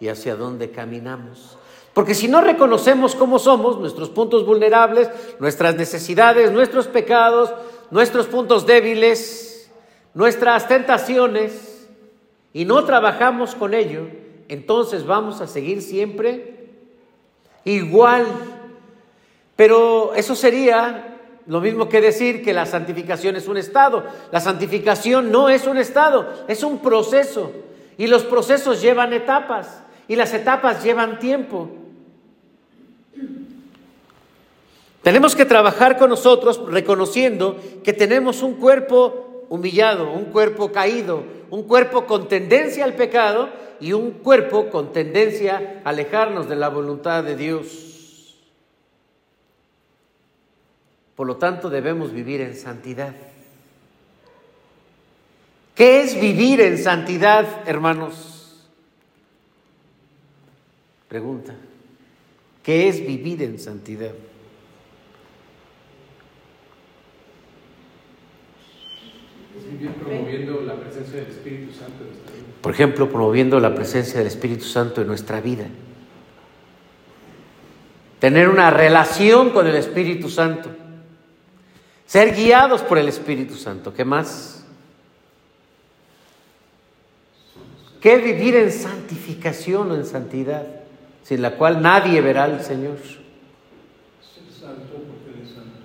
y 0.00 0.08
hacia 0.08 0.36
dónde 0.36 0.70
caminamos. 0.70 1.56
Porque 1.92 2.14
si 2.14 2.26
no 2.26 2.40
reconocemos 2.40 3.14
cómo 3.14 3.38
somos, 3.38 3.78
nuestros 3.78 4.10
puntos 4.10 4.44
vulnerables, 4.44 5.08
nuestras 5.38 5.76
necesidades, 5.76 6.50
nuestros 6.50 6.88
pecados, 6.88 7.52
nuestros 7.90 8.26
puntos 8.26 8.66
débiles, 8.66 9.70
nuestras 10.12 10.66
tentaciones, 10.66 11.74
y 12.52 12.64
no 12.64 12.84
trabajamos 12.84 13.54
con 13.56 13.74
ello, 13.74 14.06
entonces 14.48 15.04
vamos 15.04 15.40
a 15.40 15.46
seguir 15.46 15.82
siempre 15.82 16.70
igual. 17.64 18.26
Pero 19.56 20.14
eso 20.14 20.34
sería 20.36 21.18
lo 21.46 21.60
mismo 21.60 21.88
que 21.88 22.00
decir 22.00 22.42
que 22.42 22.52
la 22.52 22.64
santificación 22.64 23.36
es 23.36 23.48
un 23.48 23.56
estado. 23.56 24.04
La 24.30 24.40
santificación 24.40 25.32
no 25.32 25.48
es 25.48 25.66
un 25.66 25.78
estado, 25.78 26.44
es 26.48 26.62
un 26.62 26.78
proceso. 26.78 27.52
Y 27.96 28.06
los 28.06 28.24
procesos 28.24 28.80
llevan 28.80 29.12
etapas. 29.12 29.82
Y 30.08 30.16
las 30.16 30.34
etapas 30.34 30.82
llevan 30.82 31.18
tiempo. 31.18 31.70
Tenemos 35.02 35.36
que 35.36 35.44
trabajar 35.44 35.98
con 35.98 36.08
nosotros 36.08 36.62
reconociendo 36.66 37.60
que 37.84 37.92
tenemos 37.92 38.42
un 38.42 38.54
cuerpo 38.54 39.44
humillado, 39.50 40.10
un 40.10 40.26
cuerpo 40.26 40.72
caído, 40.72 41.22
un 41.50 41.64
cuerpo 41.64 42.06
con 42.06 42.26
tendencia 42.26 42.84
al 42.84 42.94
pecado 42.94 43.50
y 43.80 43.92
un 43.92 44.12
cuerpo 44.12 44.70
con 44.70 44.92
tendencia 44.92 45.82
a 45.84 45.90
alejarnos 45.90 46.48
de 46.48 46.56
la 46.56 46.70
voluntad 46.70 47.22
de 47.22 47.36
Dios. 47.36 48.38
Por 51.14 51.26
lo 51.26 51.36
tanto, 51.36 51.70
debemos 51.70 52.12
vivir 52.12 52.40
en 52.40 52.56
santidad. 52.56 53.14
¿Qué 55.74 56.02
es 56.02 56.20
vivir 56.20 56.60
en 56.60 56.78
santidad, 56.78 57.68
hermanos? 57.68 58.68
Pregunta. 61.08 61.54
¿Qué 62.62 62.88
es 62.88 63.04
vivir 63.04 63.42
en 63.42 63.58
santidad? 63.58 64.12
vivir 69.70 69.92
promoviendo 69.94 70.60
la 70.62 70.74
presencia 70.74 71.20
del 71.20 71.28
Espíritu 71.28 71.72
Santo 71.72 72.02
en 72.02 72.10
nuestra 72.10 72.32
vida. 72.34 72.44
Por 72.60 72.72
ejemplo, 72.72 73.08
promoviendo 73.08 73.60
la 73.60 73.74
presencia 73.74 74.18
del 74.18 74.26
Espíritu 74.26 74.64
Santo 74.64 75.00
en 75.00 75.06
nuestra 75.06 75.40
vida. 75.40 75.66
Tener 78.18 78.48
una 78.48 78.70
relación 78.70 79.50
con 79.50 79.66
el 79.66 79.76
Espíritu 79.76 80.28
Santo. 80.28 80.70
Ser 82.06 82.34
guiados 82.34 82.82
por 82.82 82.98
el 82.98 83.08
Espíritu 83.08 83.54
Santo. 83.54 83.92
¿Qué 83.92 84.04
más? 84.04 84.63
¿Qué 88.04 88.16
es 88.16 88.22
vivir 88.22 88.54
en 88.54 88.70
santificación 88.70 89.90
o 89.90 89.94
en 89.94 90.04
santidad? 90.04 90.66
Sin 91.22 91.40
la 91.40 91.56
cual 91.56 91.80
nadie 91.80 92.20
verá 92.20 92.44
al 92.44 92.62
Señor. 92.62 92.98
Ser 92.98 94.44
santo 94.52 94.92
porque 94.92 95.38
eres 95.38 95.54
santo. 95.54 95.78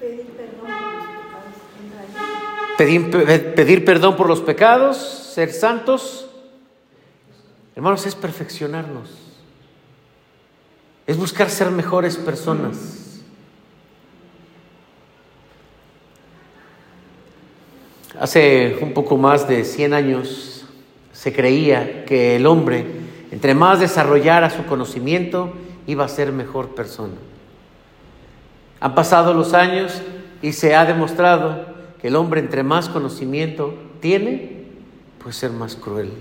Pedir 0.00 0.24
perdón 0.32 0.64
por 0.80 1.04
los 1.04 1.04
pecados. 1.18 1.54
entra 1.84 2.00
ahí. 2.00 3.36
Pedir, 3.36 3.54
pedir 3.54 3.84
perdón 3.84 4.16
por 4.16 4.28
los 4.28 4.40
pecados, 4.40 4.96
ser 4.96 5.52
santos. 5.52 6.30
Hermanos, 7.74 8.06
es 8.06 8.14
perfeccionarnos. 8.14 9.10
Es 11.06 11.18
buscar 11.18 11.50
ser 11.50 11.70
mejores 11.70 12.16
personas. 12.16 13.20
Hace 18.18 18.78
un 18.80 18.94
poco 18.94 19.18
más 19.18 19.46
de 19.46 19.66
100 19.66 19.92
años 19.92 20.55
se 21.16 21.32
creía 21.32 22.04
que 22.04 22.36
el 22.36 22.44
hombre, 22.44 22.84
entre 23.30 23.54
más 23.54 23.80
desarrollara 23.80 24.50
su 24.50 24.66
conocimiento, 24.66 25.50
iba 25.86 26.04
a 26.04 26.08
ser 26.08 26.30
mejor 26.30 26.74
persona. 26.74 27.14
Han 28.80 28.94
pasado 28.94 29.32
los 29.32 29.54
años 29.54 30.02
y 30.42 30.52
se 30.52 30.76
ha 30.76 30.84
demostrado 30.84 31.64
que 32.02 32.08
el 32.08 32.16
hombre 32.16 32.40
entre 32.40 32.62
más 32.62 32.90
conocimiento 32.90 33.74
tiene, 34.00 34.66
puede 35.18 35.32
ser 35.32 35.52
más 35.52 35.74
cruel. 35.74 36.12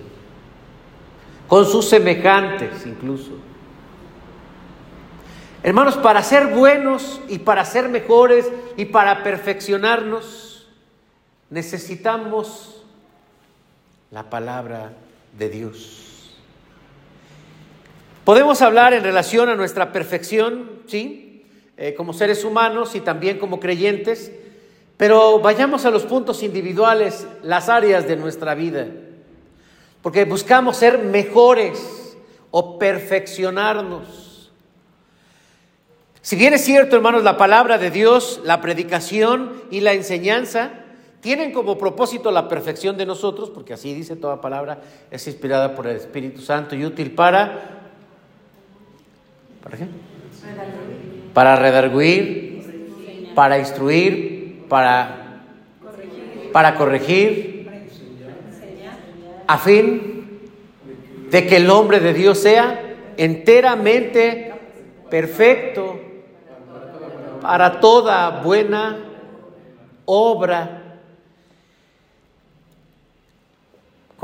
Con 1.50 1.66
sus 1.66 1.90
semejantes 1.90 2.86
incluso. 2.86 3.32
Hermanos, 5.62 5.98
para 5.98 6.24
ser 6.24 6.48
buenos 6.48 7.20
y 7.28 7.40
para 7.40 7.66
ser 7.66 7.90
mejores 7.90 8.50
y 8.78 8.86
para 8.86 9.24
perfeccionarnos, 9.24 10.70
necesitamos 11.50 12.75
la 14.16 14.30
palabra 14.30 14.94
de 15.38 15.50
Dios. 15.50 16.32
Podemos 18.24 18.62
hablar 18.62 18.94
en 18.94 19.04
relación 19.04 19.50
a 19.50 19.56
nuestra 19.56 19.92
perfección, 19.92 20.70
¿sí? 20.88 21.44
Eh, 21.76 21.96
como 21.96 22.14
seres 22.14 22.46
humanos 22.46 22.96
y 22.96 23.02
también 23.02 23.40
como 23.40 23.60
creyentes, 23.60 24.32
pero 24.96 25.40
vayamos 25.40 25.84
a 25.84 25.92
los 25.92 26.04
puntos 26.04 26.44
individuales, 26.44 27.28
las 27.44 27.68
áreas 27.68 28.08
de 28.08 28.16
nuestra 28.16 28.56
vida, 28.56 28.88
porque 30.02 30.24
buscamos 30.24 30.78
ser 30.78 30.98
mejores 30.98 32.18
o 32.52 32.80
perfeccionarnos. 32.80 34.50
Si 36.22 36.38
bien 36.38 36.54
es 36.54 36.64
cierto, 36.64 36.96
hermanos, 36.96 37.26
la 37.26 37.36
palabra 37.36 37.78
de 37.78 37.92
Dios, 37.92 38.40
la 38.46 38.62
predicación 38.62 39.62
y 39.72 39.82
la 39.82 39.92
enseñanza 39.92 40.85
tienen 41.26 41.52
como 41.52 41.76
propósito 41.76 42.30
la 42.30 42.48
perfección 42.48 42.98
de 42.98 43.04
nosotros, 43.08 43.50
porque 43.50 43.74
así 43.74 43.96
dice 43.96 44.16
toda 44.16 44.42
palabra, 44.42 44.78
es 45.10 45.26
inspirada 45.26 45.74
por 45.74 45.88
el 45.88 45.96
Espíritu 45.96 46.40
Santo 46.40 46.76
y 46.76 46.86
útil 46.86 47.16
para... 47.16 47.82
¿Para 49.64 49.76
qué? 49.76 49.88
Para 51.34 51.56
redarguir, 51.56 53.32
para 53.34 53.58
instruir, 53.58 54.66
para, 54.70 55.42
para 56.54 56.76
corregir, 56.76 57.68
a 59.48 59.58
fin 59.58 60.42
de 61.32 61.48
que 61.48 61.58
el 61.58 61.68
hombre 61.72 62.02
de 62.02 62.14
Dios 62.14 62.38
sea 62.38 62.98
enteramente 63.18 64.54
perfecto 65.10 66.00
para 67.42 67.80
toda 67.80 68.44
buena 68.44 69.00
obra. 70.06 70.84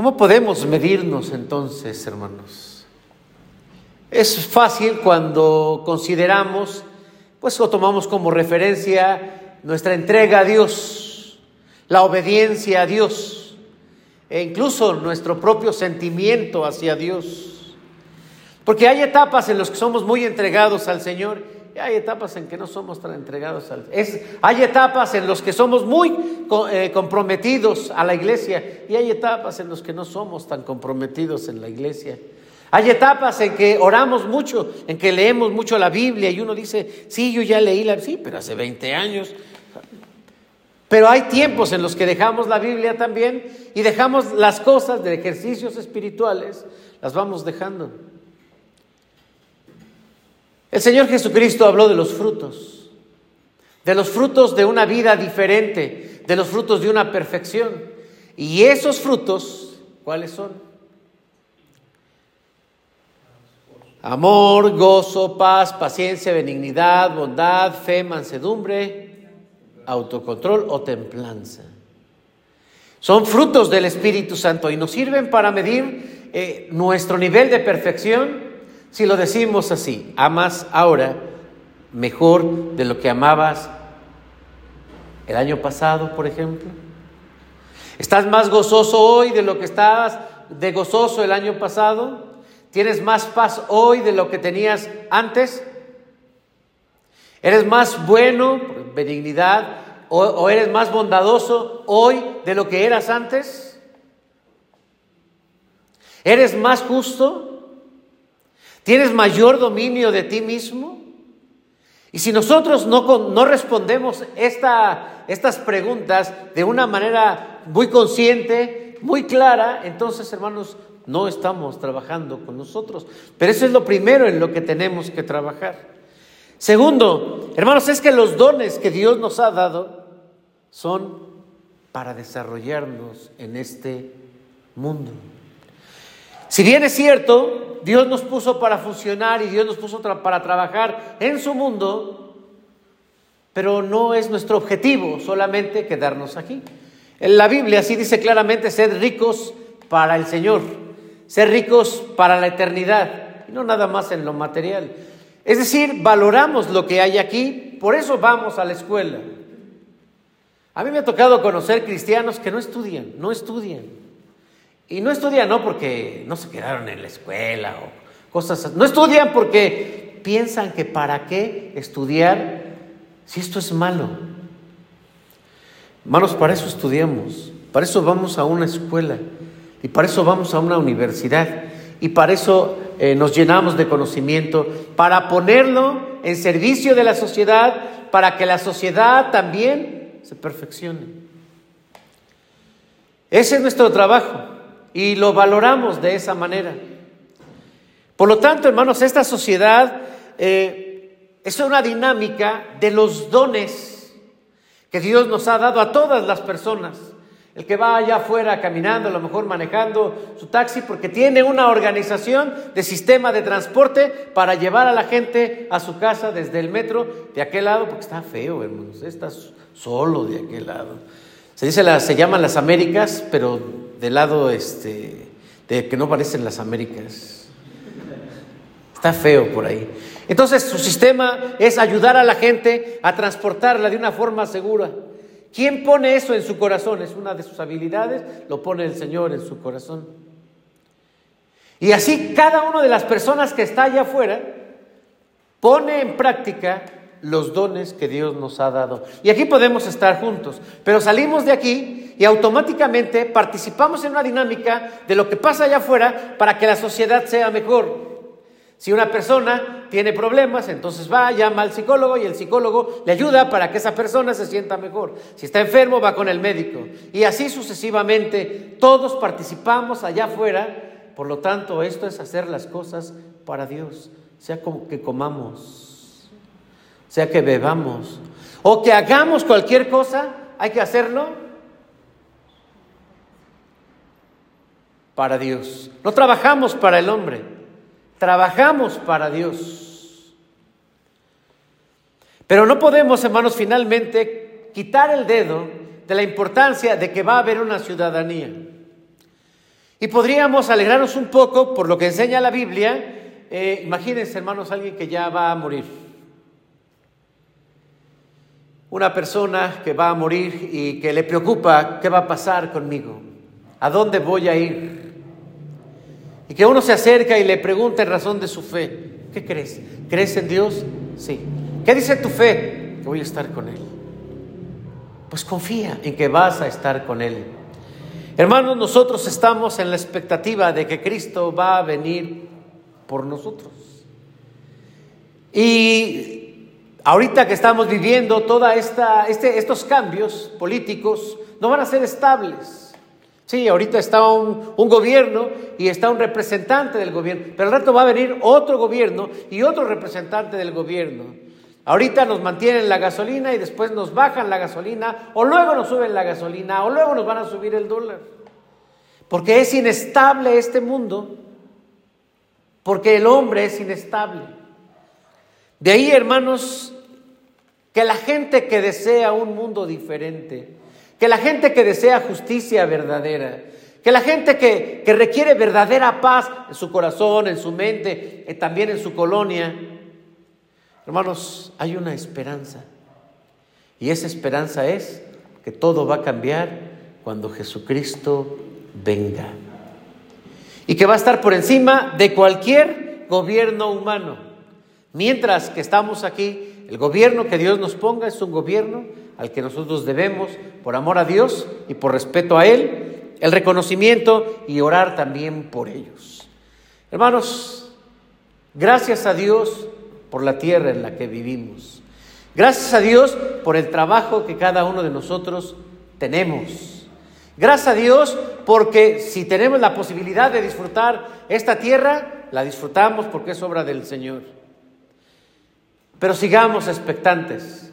¿Cómo 0.02 0.18
podemos 0.18 0.66
medirnos 0.66 1.30
entonces, 1.30 2.08
hermanos? 2.08 2.88
Es 4.10 4.48
fácil 4.48 4.94
cuando 5.04 5.84
consideramos, 5.86 6.84
pues 7.40 7.60
lo 7.60 7.70
tomamos 7.70 8.08
como 8.08 8.32
referencia 8.32 9.60
nuestra 9.62 9.94
entrega 9.94 10.40
a 10.40 10.44
Dios, 10.44 11.38
la 11.88 12.02
obediencia 12.02 12.82
a 12.82 12.88
Dios, 12.88 13.56
e 14.28 14.42
incluso 14.42 14.94
nuestro 14.94 15.40
propio 15.40 15.72
sentimiento 15.72 16.66
hacia 16.66 16.96
Dios. 16.96 17.76
Porque 18.64 18.88
hay 18.88 19.04
etapas 19.04 19.50
en 19.50 19.60
las 19.60 19.70
que 19.70 19.78
somos 19.78 20.04
muy 20.04 20.26
entregados 20.26 20.88
al 20.88 21.02
Señor 21.02 21.44
hay 21.80 21.96
etapas 21.96 22.36
en 22.36 22.48
que 22.48 22.58
no 22.58 22.68
somos 22.68 23.00
tan 23.00 23.14
entregados 23.14 23.72
es, 23.92 24.22
Hay 24.42 24.62
etapas 24.64 25.14
en 25.16 25.28
las 25.28 25.42
que 25.42 25.54
somos 25.54 25.86
muy 25.86 26.16
eh, 26.72 26.92
comprometidos 26.94 27.92
a 27.92 28.04
la 28.04 28.14
iglesia 28.14 28.84
y 28.90 28.96
hay 28.96 29.12
etapas 29.12 29.60
en 29.60 29.70
las 29.70 29.82
que 29.82 29.94
no 29.94 30.04
somos 30.04 30.48
tan 30.48 30.64
comprometidos 30.64 31.48
en 31.48 31.62
la 31.62 31.70
iglesia. 31.70 32.18
Hay 32.72 32.90
etapas 32.90 33.40
en 33.42 33.56
que 33.56 33.78
oramos 33.78 34.26
mucho, 34.28 34.74
en 34.88 34.98
que 34.98 35.12
leemos 35.12 35.52
mucho 35.52 35.78
la 35.78 35.90
Biblia 35.90 36.30
y 36.30 36.40
uno 36.40 36.56
dice, 36.56 37.06
sí, 37.10 37.34
yo 37.34 37.42
ya 37.42 37.60
leí 37.60 37.84
la 37.84 38.00
sí, 38.00 38.18
pero 38.22 38.38
hace 38.38 38.56
20 38.56 38.94
años. 38.96 39.34
Pero 40.88 41.08
hay 41.08 41.24
tiempos 41.24 41.72
en 41.72 41.82
los 41.82 41.96
que 41.96 42.06
dejamos 42.06 42.48
la 42.48 42.60
Biblia 42.60 42.98
también 42.98 43.46
y 43.76 43.82
dejamos 43.82 44.34
las 44.34 44.60
cosas 44.60 45.04
de 45.04 45.14
ejercicios 45.14 45.78
espirituales, 45.78 46.66
las 47.02 47.14
vamos 47.14 47.46
dejando. 47.46 47.92
El 50.72 50.82
Señor 50.82 51.08
Jesucristo 51.10 51.66
habló 51.66 51.90
de 51.90 51.96
los 51.96 52.14
frutos, 52.14 52.90
de 53.84 53.94
los 53.94 54.10
frutos 54.10 54.56
de 54.56 54.64
una 54.64 54.86
vida 54.86 55.18
diferente, 55.18 56.24
de 56.26 56.36
los 56.36 56.48
frutos 56.48 56.82
de 56.82 56.90
una 56.90 57.12
perfección. 57.12 57.92
Y 58.38 58.64
esos 58.64 59.00
frutos, 59.00 59.80
¿cuáles 60.06 60.32
son? 60.32 60.54
Amor, 64.02 64.72
gozo, 64.78 65.38
paz, 65.38 65.74
paciencia, 65.74 66.32
benignidad, 66.32 67.14
bondad, 67.14 67.74
fe, 67.74 68.04
mansedumbre, 68.04 69.28
autocontrol 69.86 70.68
o 70.70 70.82
templanza. 70.82 71.64
Son 73.02 73.26
frutos 73.26 73.70
del 73.70 73.86
Espíritu 73.86 74.38
Santo 74.38 74.72
y 74.72 74.78
nos 74.78 74.92
sirven 74.92 75.30
para 75.30 75.52
medir 75.52 76.30
eh, 76.34 76.70
nuestro 76.72 77.18
nivel 77.18 77.50
de 77.50 77.60
perfección 77.60 78.51
si 78.92 79.06
lo 79.06 79.18
decimos 79.18 79.72
así. 79.72 80.14
Amas 80.18 80.68
ahora 80.72 81.16
mejor 81.92 82.76
de 82.76 82.86
lo 82.86 83.00
que 83.00 83.10
amabas 83.10 83.70
el 85.28 85.36
año 85.36 85.58
pasado, 85.58 86.16
por 86.16 86.28
ejemplo. 86.28 86.70
¿Estás 87.98 88.26
más 88.28 88.50
gozoso 88.50 89.00
hoy 89.00 89.32
de 89.32 89.42
lo 89.42 89.60
que 89.60 89.66
estabas 89.66 90.20
de 90.50 90.72
gozoso 90.72 91.24
el 91.24 91.32
año 91.32 91.58
pasado? 91.60 92.32
¿Tienes 92.72 93.02
más 93.02 93.26
paz 93.26 93.64
hoy 93.68 94.00
de 94.00 94.12
lo 94.12 94.30
que 94.30 94.38
tenías 94.38 94.90
antes? 95.10 95.64
¿Eres 97.42 97.66
más 97.66 98.06
bueno, 98.06 98.60
benignidad, 98.94 99.78
o, 100.10 100.50
eres 100.50 100.70
más 100.70 100.92
bondadoso 100.92 101.84
hoy 101.86 102.24
de 102.46 102.56
lo 102.56 102.68
que 102.68 102.86
eras 102.86 103.10
antes? 103.10 103.80
¿Eres 106.24 106.56
más 106.56 106.82
justo? 106.82 107.51
¿Tienes 108.84 109.14
mayor 109.14 109.60
dominio 109.60 110.12
de 110.12 110.24
ti 110.24 110.42
mismo? 110.42 111.02
Y 112.12 112.20
si 112.20 112.34
nosotros 112.34 112.88
no, 112.88 113.30
no 113.30 113.46
respondemos 113.46 114.24
esta, 114.36 115.24
estas 115.28 115.58
preguntas 115.58 116.34
de 116.54 116.64
una 116.64 116.88
manera 116.88 117.62
muy 117.68 117.90
consciente, 117.90 118.98
muy 119.02 119.24
clara, 119.24 119.82
entonces, 119.84 120.32
hermanos, 120.34 120.76
no 121.06 121.28
estamos 121.28 121.80
trabajando 121.80 122.46
con 122.46 122.58
nosotros. 122.58 123.08
Pero 123.38 123.52
eso 123.52 123.66
es 123.66 123.72
lo 123.72 123.86
primero 123.86 124.28
en 124.28 124.40
lo 124.40 124.52
que 124.52 124.62
tenemos 124.62 125.10
que 125.10 125.24
trabajar. 125.24 125.92
Segundo, 126.58 127.52
hermanos, 127.56 127.88
es 127.88 128.02
que 128.02 128.12
los 128.12 128.38
dones 128.38 128.78
que 128.78 128.92
Dios 128.92 129.18
nos 129.18 129.40
ha 129.40 129.52
dado 129.52 130.06
son 130.70 131.32
para 131.92 132.14
desarrollarnos 132.14 133.32
en 133.38 133.58
este 133.58 134.14
mundo. 134.76 135.12
Si 136.52 136.64
bien 136.64 136.84
es 136.84 136.94
cierto, 136.94 137.80
Dios 137.86 138.08
nos 138.08 138.24
puso 138.24 138.60
para 138.60 138.78
funcionar 138.78 139.42
y 139.42 139.48
Dios 139.48 139.66
nos 139.66 139.78
puso 139.78 140.02
para 140.02 140.44
trabajar 140.44 141.16
en 141.22 141.40
su 141.40 141.54
mundo, 141.54 142.36
pero 143.54 143.82
no 143.82 144.14
es 144.14 144.30
nuestro 144.30 144.58
objetivo 144.58 145.22
solamente 145.22 145.88
quedarnos 145.88 146.36
aquí. 146.36 146.62
En 147.22 147.38
la 147.38 147.48
Biblia 147.48 147.80
así 147.80 147.96
dice 147.96 148.20
claramente, 148.20 148.70
sed 148.70 149.00
ricos 149.00 149.54
para 149.88 150.18
el 150.18 150.26
Señor 150.26 150.62
ser 151.32 151.50
ricos 151.50 152.04
para 152.18 152.38
la 152.42 152.48
eternidad 152.48 153.46
y 153.48 153.54
no 153.54 153.64
nada 153.64 153.88
más 153.88 154.12
en 154.12 154.26
lo 154.26 154.34
material. 154.34 154.92
Es 155.46 155.58
decir, 155.58 156.02
valoramos 156.02 156.70
lo 156.70 156.86
que 156.86 157.00
hay 157.00 157.18
aquí, 157.18 157.78
por 157.80 157.96
eso 157.96 158.18
vamos 158.18 158.60
a 158.60 158.66
la 158.66 158.74
escuela. 158.74 159.20
A 160.74 160.84
mí 160.84 160.92
me 160.92 160.98
ha 160.98 161.06
tocado 161.06 161.42
conocer 161.42 161.86
cristianos 161.86 162.38
que 162.38 162.52
no 162.52 162.60
estudian, 162.60 163.14
no 163.18 163.32
estudian. 163.32 164.01
Y 164.92 165.00
no 165.00 165.10
estudian 165.10 165.48
no 165.48 165.64
porque 165.64 166.26
no 166.28 166.36
se 166.36 166.50
quedaron 166.50 166.90
en 166.90 167.02
la 167.02 167.08
escuela 167.08 167.76
o 167.82 168.34
cosas 168.34 168.66
así. 168.66 168.74
No 168.76 168.84
estudian 168.84 169.32
porque 169.32 170.20
piensan 170.22 170.74
que 170.74 170.84
para 170.84 171.28
qué 171.28 171.72
estudiar 171.76 172.64
si 173.26 173.40
esto 173.40 173.60
es 173.60 173.72
malo. 173.72 174.10
Hermanos, 176.04 176.36
para 176.36 176.52
eso 176.52 176.68
estudiamos, 176.68 177.54
para 177.72 177.86
eso 177.86 178.04
vamos 178.04 178.38
a 178.38 178.44
una 178.44 178.66
escuela. 178.66 179.18
Y 179.82 179.88
para 179.88 180.10
eso 180.10 180.26
vamos 180.26 180.54
a 180.54 180.60
una 180.60 180.78
universidad. 180.78 181.64
Y 182.02 182.10
para 182.10 182.34
eso 182.34 182.78
eh, 183.00 183.16
nos 183.16 183.34
llenamos 183.34 183.78
de 183.78 183.88
conocimiento, 183.88 184.68
para 184.98 185.30
ponerlo 185.30 186.20
en 186.22 186.36
servicio 186.36 186.96
de 186.96 187.06
la 187.06 187.16
sociedad, 187.16 188.10
para 188.12 188.38
que 188.38 188.46
la 188.46 188.58
sociedad 188.58 189.32
también 189.32 190.20
se 190.24 190.36
perfeccione. 190.36 191.22
Ese 193.30 193.56
es 193.56 193.62
nuestro 193.62 193.90
trabajo 193.90 194.51
y 194.94 195.16
lo 195.16 195.34
valoramos 195.34 196.02
de 196.02 196.16
esa 196.16 196.34
manera. 196.34 196.74
Por 198.16 198.28
lo 198.28 198.38
tanto, 198.38 198.68
hermanos, 198.68 199.02
esta 199.02 199.24
sociedad 199.24 200.02
eh, 200.38 201.40
es 201.44 201.60
una 201.60 201.82
dinámica 201.82 202.66
de 202.80 202.92
los 202.92 203.32
dones 203.32 204.14
que 204.92 205.00
Dios 205.00 205.28
nos 205.28 205.48
ha 205.48 205.58
dado 205.58 205.80
a 205.80 205.92
todas 205.92 206.28
las 206.28 206.42
personas. 206.42 207.00
El 207.54 207.66
que 207.66 207.76
va 207.76 207.98
allá 207.98 208.18
afuera 208.18 208.62
caminando, 208.62 209.10
a 209.10 209.12
lo 209.12 209.20
mejor 209.20 209.46
manejando 209.46 210.36
su 210.40 210.48
taxi, 210.48 210.82
porque 210.82 211.10
tiene 211.10 211.44
una 211.44 211.68
organización 211.68 212.54
de 212.74 212.84
sistema 212.84 213.34
de 213.34 213.42
transporte 213.42 214.08
para 214.34 214.56
llevar 214.56 214.88
a 214.88 214.94
la 214.94 215.04
gente 215.04 215.68
a 215.70 215.82
su 215.82 216.00
casa 216.00 216.32
desde 216.32 216.60
el 216.60 216.70
metro 216.70 217.30
de 217.36 217.42
aquel 217.42 217.66
lado, 217.66 217.86
porque 217.86 218.02
está 218.02 218.22
feo, 218.22 218.64
hermanos, 218.64 219.02
está 219.02 219.30
solo 219.74 220.26
de 220.26 220.46
aquel 220.46 220.66
lado. 220.66 221.00
Se 221.56 221.66
dice, 221.66 221.84
la, 221.84 222.00
se 222.00 222.16
llaman 222.16 222.42
las 222.42 222.56
Américas, 222.56 223.24
pero 223.32 223.60
del 224.02 224.16
lado 224.16 224.50
este, 224.50 225.28
de 225.70 225.88
que 225.88 225.96
no 225.96 226.10
parecen 226.10 226.44
las 226.44 226.60
Américas. 226.60 227.46
Está 228.96 229.14
feo 229.14 229.54
por 229.54 229.66
ahí. 229.66 229.90
Entonces, 230.28 230.64
su 230.64 230.80
sistema 230.80 231.56
es 231.60 231.78
ayudar 231.78 232.18
a 232.18 232.24
la 232.24 232.36
gente 232.36 233.00
a 233.04 233.16
transportarla 233.16 233.90
de 233.92 233.98
una 233.98 234.12
forma 234.12 234.48
segura. 234.48 234.90
¿Quién 235.54 235.84
pone 235.84 236.16
eso 236.16 236.34
en 236.34 236.42
su 236.42 236.58
corazón? 236.58 237.02
Es 237.04 237.16
una 237.16 237.36
de 237.36 237.44
sus 237.44 237.60
habilidades, 237.60 238.24
lo 238.50 238.64
pone 238.64 238.86
el 238.86 238.96
Señor 238.96 239.34
en 239.34 239.46
su 239.46 239.62
corazón. 239.62 240.08
Y 241.80 241.92
así 241.92 242.34
cada 242.36 242.64
una 242.64 242.82
de 242.82 242.90
las 242.90 243.04
personas 243.04 243.54
que 243.54 243.62
está 243.62 243.84
allá 243.84 244.02
afuera 244.02 244.42
pone 245.60 246.02
en 246.02 246.18
práctica 246.18 246.84
los 247.22 247.54
dones 247.54 247.94
que 247.94 248.08
Dios 248.08 248.36
nos 248.36 248.60
ha 248.60 248.72
dado. 248.72 249.04
Y 249.24 249.30
aquí 249.30 249.46
podemos 249.46 249.88
estar 249.88 250.20
juntos, 250.20 250.62
pero 250.84 251.02
salimos 251.02 251.46
de 251.46 251.52
aquí 251.52 252.16
y 252.18 252.26
automáticamente 252.26 253.26
participamos 253.26 254.04
en 254.04 254.12
una 254.12 254.24
dinámica 254.24 255.02
de 255.08 255.16
lo 255.16 255.30
que 255.30 255.38
pasa 255.38 255.66
allá 255.66 255.78
afuera 255.78 256.36
para 256.38 256.58
que 256.58 256.68
la 256.68 256.76
sociedad 256.76 257.26
sea 257.26 257.50
mejor. 257.52 258.12
Si 258.78 258.92
una 258.92 259.12
persona 259.12 259.86
tiene 259.92 260.12
problemas, 260.12 260.68
entonces 260.68 261.12
va, 261.12 261.32
llama 261.32 261.62
al 261.62 261.72
psicólogo 261.72 262.18
y 262.18 262.26
el 262.26 262.34
psicólogo 262.34 263.04
le 263.06 263.12
ayuda 263.12 263.48
para 263.48 263.72
que 263.72 263.78
esa 263.78 263.94
persona 263.94 264.34
se 264.34 264.48
sienta 264.48 264.76
mejor. 264.78 265.14
Si 265.36 265.46
está 265.46 265.60
enfermo, 265.60 266.02
va 266.02 266.16
con 266.16 266.28
el 266.28 266.40
médico. 266.40 266.80
Y 267.14 267.24
así 267.26 267.50
sucesivamente, 267.50 268.78
todos 268.80 269.18
participamos 269.18 270.04
allá 270.04 270.26
afuera. 270.26 271.12
Por 271.16 271.28
lo 271.28 271.38
tanto, 271.38 271.84
esto 271.84 272.08
es 272.08 272.20
hacer 272.20 272.48
las 272.48 272.66
cosas 272.66 273.14
para 273.46 273.68
Dios, 273.68 274.10
sea 274.40 274.62
como 274.62 274.88
que 274.88 275.02
comamos, 275.02 275.91
sea 277.12 277.30
que 277.30 277.42
bebamos, 277.42 278.22
o 278.64 278.82
que 278.82 278.94
hagamos 278.94 279.44
cualquier 279.44 279.90
cosa, 279.90 280.30
hay 280.58 280.70
que 280.70 280.80
hacerlo 280.80 281.28
para 285.14 285.38
Dios. 285.38 285.92
No 286.06 286.14
trabajamos 286.14 286.74
para 286.74 287.00
el 287.00 287.10
hombre. 287.10 287.42
Trabajamos 288.18 288.98
para 289.00 289.30
Dios. 289.30 290.34
Pero 292.48 292.66
no 292.66 292.80
podemos, 292.80 293.22
hermanos, 293.26 293.58
finalmente 293.58 294.72
quitar 294.74 295.10
el 295.10 295.28
dedo 295.28 295.68
de 296.08 296.16
la 296.16 296.24
importancia 296.24 296.96
de 296.96 297.12
que 297.12 297.24
va 297.24 297.36
a 297.36 297.40
haber 297.40 297.60
una 297.60 297.80
ciudadanía. 297.80 298.50
Y 300.00 300.08
podríamos 300.08 300.70
alegrarnos 300.70 301.18
un 301.18 301.26
poco 301.26 301.74
por 301.74 301.90
lo 301.90 301.98
que 301.98 302.06
enseña 302.06 302.40
la 302.40 302.52
Biblia. 302.52 303.48
Eh, 303.52 303.82
imagínense, 303.84 304.38
hermanos, 304.38 304.72
alguien 304.72 304.96
que 304.96 305.10
ya 305.10 305.28
va 305.28 305.52
a 305.52 305.56
morir. 305.56 306.01
Una 308.92 309.14
persona 309.14 309.82
que 309.84 309.94
va 309.94 310.10
a 310.10 310.14
morir 310.14 310.70
y 310.72 311.00
que 311.00 311.14
le 311.14 311.24
preocupa 311.24 312.00
qué 312.02 312.10
va 312.10 312.20
a 312.20 312.28
pasar 312.28 312.72
conmigo, 312.74 313.22
a 313.80 313.90
dónde 313.90 314.20
voy 314.20 314.50
a 314.50 314.56
ir. 314.56 315.14
Y 316.50 316.54
que 316.54 316.66
uno 316.66 316.82
se 316.82 316.92
acerca 316.92 317.40
y 317.40 317.46
le 317.46 317.58
pregunta 317.58 318.04
en 318.04 318.10
razón 318.10 318.40
de 318.42 318.50
su 318.50 318.62
fe, 318.62 319.28
¿qué 319.34 319.46
crees? 319.46 319.80
¿Crees 320.10 320.36
en 320.36 320.50
Dios? 320.50 320.84
Sí. 321.16 321.40
¿Qué 321.86 321.96
dice 321.96 322.18
tu 322.18 322.28
fe? 322.28 322.98
Que 323.02 323.08
voy 323.08 323.22
a 323.22 323.24
estar 323.24 323.52
con 323.54 323.70
Él. 323.70 323.80
Pues 325.30 325.46
confía 325.46 325.98
en 326.04 326.16
que 326.16 326.28
vas 326.28 326.60
a 326.60 326.68
estar 326.68 327.06
con 327.06 327.22
Él. 327.22 327.46
Hermanos, 328.36 328.76
nosotros 328.76 329.26
estamos 329.26 329.80
en 329.80 329.90
la 329.90 329.96
expectativa 329.96 330.74
de 330.74 330.86
que 330.86 331.02
Cristo 331.02 331.54
va 331.54 331.78
a 331.78 331.82
venir 331.84 332.50
por 333.08 333.26
nosotros. 333.26 333.72
Y 335.54 336.31
ahorita 337.04 337.48
que 337.48 337.54
estamos 337.54 337.88
viviendo 337.88 338.42
todos 338.44 338.74
este, 338.76 339.58
estos 339.58 339.84
cambios 339.86 340.52
políticos, 340.60 341.38
no 341.60 341.70
van 341.70 341.80
a 341.80 341.86
ser 341.86 342.04
estables. 342.04 342.94
Sí, 343.46 343.68
ahorita 343.68 344.00
está 344.00 344.26
un, 344.28 344.74
un, 344.78 344.90
gobierno 344.90 345.50
y 345.78 345.90
está 345.90 346.10
un 346.10 346.18
representante 346.18 346.98
del 346.98 347.12
gobierno, 347.12 347.54
pero 347.58 347.70
al 347.70 347.80
rato 347.80 347.92
va 347.92 348.04
a 348.04 348.06
venir 348.06 348.38
otro 348.42 348.78
gobierno 348.78 349.30
y 349.50 349.62
otro 349.64 349.86
representante 349.86 350.56
del 350.56 350.72
gobierno. 350.72 351.26
Ahorita 351.84 352.26
nos 352.26 352.42
mantienen 352.42 352.88
la 352.88 353.00
gasolina 353.00 353.54
y 353.54 353.58
después 353.58 353.92
nos 353.92 354.14
bajan 354.14 354.50
la 354.50 354.58
gasolina, 354.58 355.32
o 355.34 355.44
luego 355.44 355.76
nos 355.76 355.90
suben 355.90 356.14
la 356.14 356.24
gasolina, 356.24 356.86
o 356.86 356.90
luego 356.90 357.16
nos 357.16 357.26
van 357.26 357.40
a 357.40 357.46
subir 357.46 357.74
el 357.74 357.88
dólar. 357.88 358.20
Porque 359.28 359.60
es 359.62 359.74
inestable 359.74 360.58
este 360.58 360.80
mundo, 360.80 361.38
porque 362.84 363.18
el 363.18 363.26
hombre 363.26 363.66
es 363.66 363.80
inestable. 363.80 364.61
De 365.82 365.92
ahí, 365.92 366.12
hermanos, 366.12 366.94
que 367.92 368.04
la 368.04 368.14
gente 368.14 368.68
que 368.68 368.82
desea 368.82 369.32
un 369.32 369.56
mundo 369.56 369.88
diferente, 369.88 370.70
que 371.20 371.28
la 371.28 371.40
gente 371.40 371.74
que 371.74 371.84
desea 371.84 372.22
justicia 372.22 372.86
verdadera, 372.86 373.64
que 374.04 374.12
la 374.12 374.22
gente 374.22 374.60
que, 374.60 375.04
requiere 375.08 375.56
verdadera 375.56 376.22
paz 376.22 376.52
en 376.70 376.76
su 376.76 376.92
corazón, 376.92 377.48
en 377.48 377.58
su 377.58 377.72
mente, 377.72 378.46
y 378.48 378.54
también 378.54 378.92
en 378.92 379.00
su 379.00 379.16
colonia, 379.16 379.74
hermanos, 381.08 381.74
hay 381.80 381.96
una 381.96 382.14
esperanza. 382.14 382.86
Y 384.00 384.12
esa 384.12 384.28
esperanza 384.28 384.88
es 384.88 385.24
que 385.66 385.72
todo 385.72 386.06
va 386.06 386.18
a 386.18 386.22
cambiar 386.22 386.70
cuando 387.24 387.50
Jesucristo 387.50 388.60
venga. 389.04 389.48
Y 390.86 390.94
que 390.94 391.08
va 391.08 391.14
a 391.14 391.18
estar 391.18 391.42
por 391.42 391.56
encima 391.56 392.14
de 392.20 392.36
cualquier 392.36 393.26
gobierno 393.28 393.92
humano. 393.92 394.51
Mientras 395.14 395.70
que 395.70 395.82
estamos 395.82 396.24
aquí, 396.24 396.86
el 396.88 396.98
gobierno 396.98 397.48
que 397.48 397.58
Dios 397.58 397.80
nos 397.80 397.96
ponga 397.96 398.28
es 398.28 398.42
un 398.42 398.52
gobierno 398.52 399.06
al 399.38 399.52
que 399.52 399.62
nosotros 399.62 400.06
debemos, 400.06 400.50
por 400.84 400.96
amor 400.96 401.18
a 401.18 401.26
Dios 401.26 401.68
y 401.88 401.96
por 401.96 402.12
respeto 402.12 402.58
a 402.58 402.66
Él, 402.66 403.34
el 403.40 403.52
reconocimiento 403.52 404.64
y 404.68 404.82
orar 404.82 405.16
también 405.16 405.70
por 405.72 405.90
ellos. 405.90 406.48
Hermanos, 407.10 407.92
gracias 408.74 409.26
a 409.26 409.34
Dios 409.34 409.88
por 410.30 410.44
la 410.44 410.60
tierra 410.60 410.92
en 410.92 411.02
la 411.02 411.18
que 411.18 411.28
vivimos. 411.28 412.02
Gracias 412.56 412.94
a 412.94 413.00
Dios 413.00 413.38
por 413.64 413.76
el 413.76 413.90
trabajo 413.90 414.46
que 414.46 414.58
cada 414.58 414.86
uno 414.86 415.04
de 415.04 415.10
nosotros 415.10 415.76
tenemos. 416.20 417.08
Gracias 417.58 417.88
a 417.88 417.94
Dios 417.96 418.38
porque 418.66 419.20
si 419.20 419.46
tenemos 419.46 419.80
la 419.80 419.94
posibilidad 419.94 420.52
de 420.52 420.62
disfrutar 420.62 421.28
esta 421.50 421.80
tierra, 421.80 422.48
la 422.52 422.64
disfrutamos 422.64 423.26
porque 423.26 423.52
es 423.52 423.62
obra 423.64 423.84
del 423.84 424.06
Señor. 424.06 424.61
Pero 426.22 426.36
sigamos 426.36 426.88
expectantes. 426.88 427.92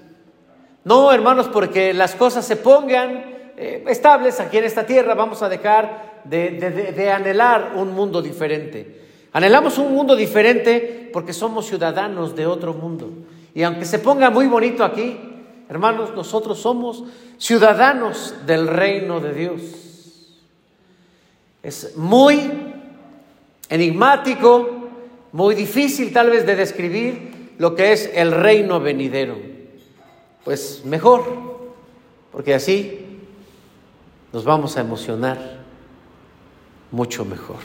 No, 0.84 1.10
hermanos, 1.10 1.48
porque 1.48 1.94
las 1.94 2.14
cosas 2.14 2.44
se 2.44 2.56
pongan 2.56 3.24
eh, 3.56 3.82
estables 3.88 4.38
aquí 4.38 4.58
en 4.58 4.64
esta 4.64 4.84
tierra, 4.84 5.14
vamos 5.14 5.40
a 5.42 5.48
dejar 5.48 6.20
de, 6.24 7.10
anhelar 7.10 7.72
un 7.76 7.94
mundo 7.94 8.20
diferente. 8.20 9.00
Anhelamos 9.32 9.78
un 9.78 9.94
mundo 9.94 10.14
diferente 10.14 11.08
porque 11.10 11.32
somos 11.32 11.64
ciudadanos 11.68 12.36
de 12.36 12.44
otro 12.46 12.74
mundo. 12.74 13.08
Y 13.54 13.62
aunque 13.62 13.86
se 13.86 13.98
ponga 13.98 14.28
muy 14.28 14.46
bonito 14.46 14.84
aquí, 14.84 15.18
hermanos, 15.70 16.10
nosotros 16.14 16.58
somos 16.58 17.04
ciudadanos 17.38 18.34
del 18.44 18.68
reino 18.68 19.20
de 19.20 19.32
Dios. 19.32 19.62
Es 21.62 21.96
muy 21.96 22.74
enigmático, 23.70 24.90
muy 25.32 25.54
difícil 25.54 26.12
tal 26.12 26.28
vez 26.28 26.44
de 26.44 26.56
describir, 26.56 27.37
lo 27.58 27.74
que 27.74 27.92
es 27.92 28.10
el 28.14 28.30
reino 28.30 28.80
venidero. 28.80 29.36
Pues 30.44 30.82
mejor, 30.84 31.24
porque 32.32 32.54
así 32.54 33.20
nos 34.32 34.44
vamos 34.44 34.76
a 34.76 34.80
emocionar 34.80 35.58
mucho 36.90 37.24
mejor. 37.24 37.58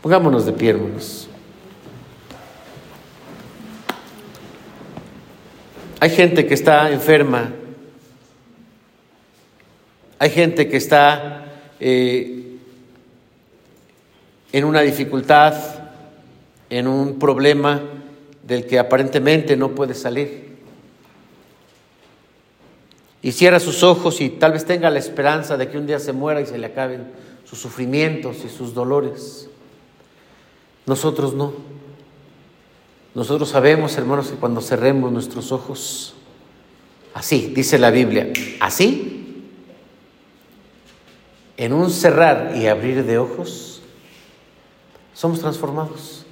Pongámonos 0.00 0.46
de 0.46 0.52
pie, 0.52 0.70
hermanos. 0.70 1.28
Hay 6.00 6.10
gente 6.10 6.46
que 6.46 6.54
está 6.54 6.90
enferma, 6.90 7.50
hay 10.18 10.30
gente 10.30 10.68
que 10.68 10.76
está 10.76 11.46
eh, 11.80 12.58
en 14.52 14.64
una 14.64 14.82
dificultad, 14.82 15.54
en 16.68 16.86
un 16.86 17.18
problema 17.18 17.80
del 18.46 18.66
que 18.66 18.78
aparentemente 18.78 19.56
no 19.56 19.74
puede 19.74 19.94
salir. 19.94 20.54
Y 23.22 23.32
cierra 23.32 23.58
sus 23.58 23.82
ojos 23.82 24.20
y 24.20 24.28
tal 24.28 24.52
vez 24.52 24.66
tenga 24.66 24.90
la 24.90 24.98
esperanza 24.98 25.56
de 25.56 25.68
que 25.70 25.78
un 25.78 25.86
día 25.86 25.98
se 25.98 26.12
muera 26.12 26.42
y 26.42 26.46
se 26.46 26.58
le 26.58 26.66
acaben 26.66 27.10
sus 27.44 27.58
sufrimientos 27.58 28.44
y 28.44 28.50
sus 28.50 28.74
dolores. 28.74 29.48
Nosotros 30.84 31.32
no. 31.32 31.54
Nosotros 33.14 33.48
sabemos, 33.48 33.96
hermanos, 33.96 34.28
que 34.28 34.36
cuando 34.36 34.60
cerremos 34.60 35.10
nuestros 35.10 35.52
ojos, 35.52 36.14
así, 37.14 37.52
dice 37.54 37.78
la 37.78 37.90
Biblia, 37.90 38.30
así, 38.60 39.50
en 41.56 41.72
un 41.72 41.90
cerrar 41.90 42.54
y 42.56 42.66
abrir 42.66 43.04
de 43.04 43.18
ojos, 43.18 43.80
somos 45.14 45.40
transformados. 45.40 46.23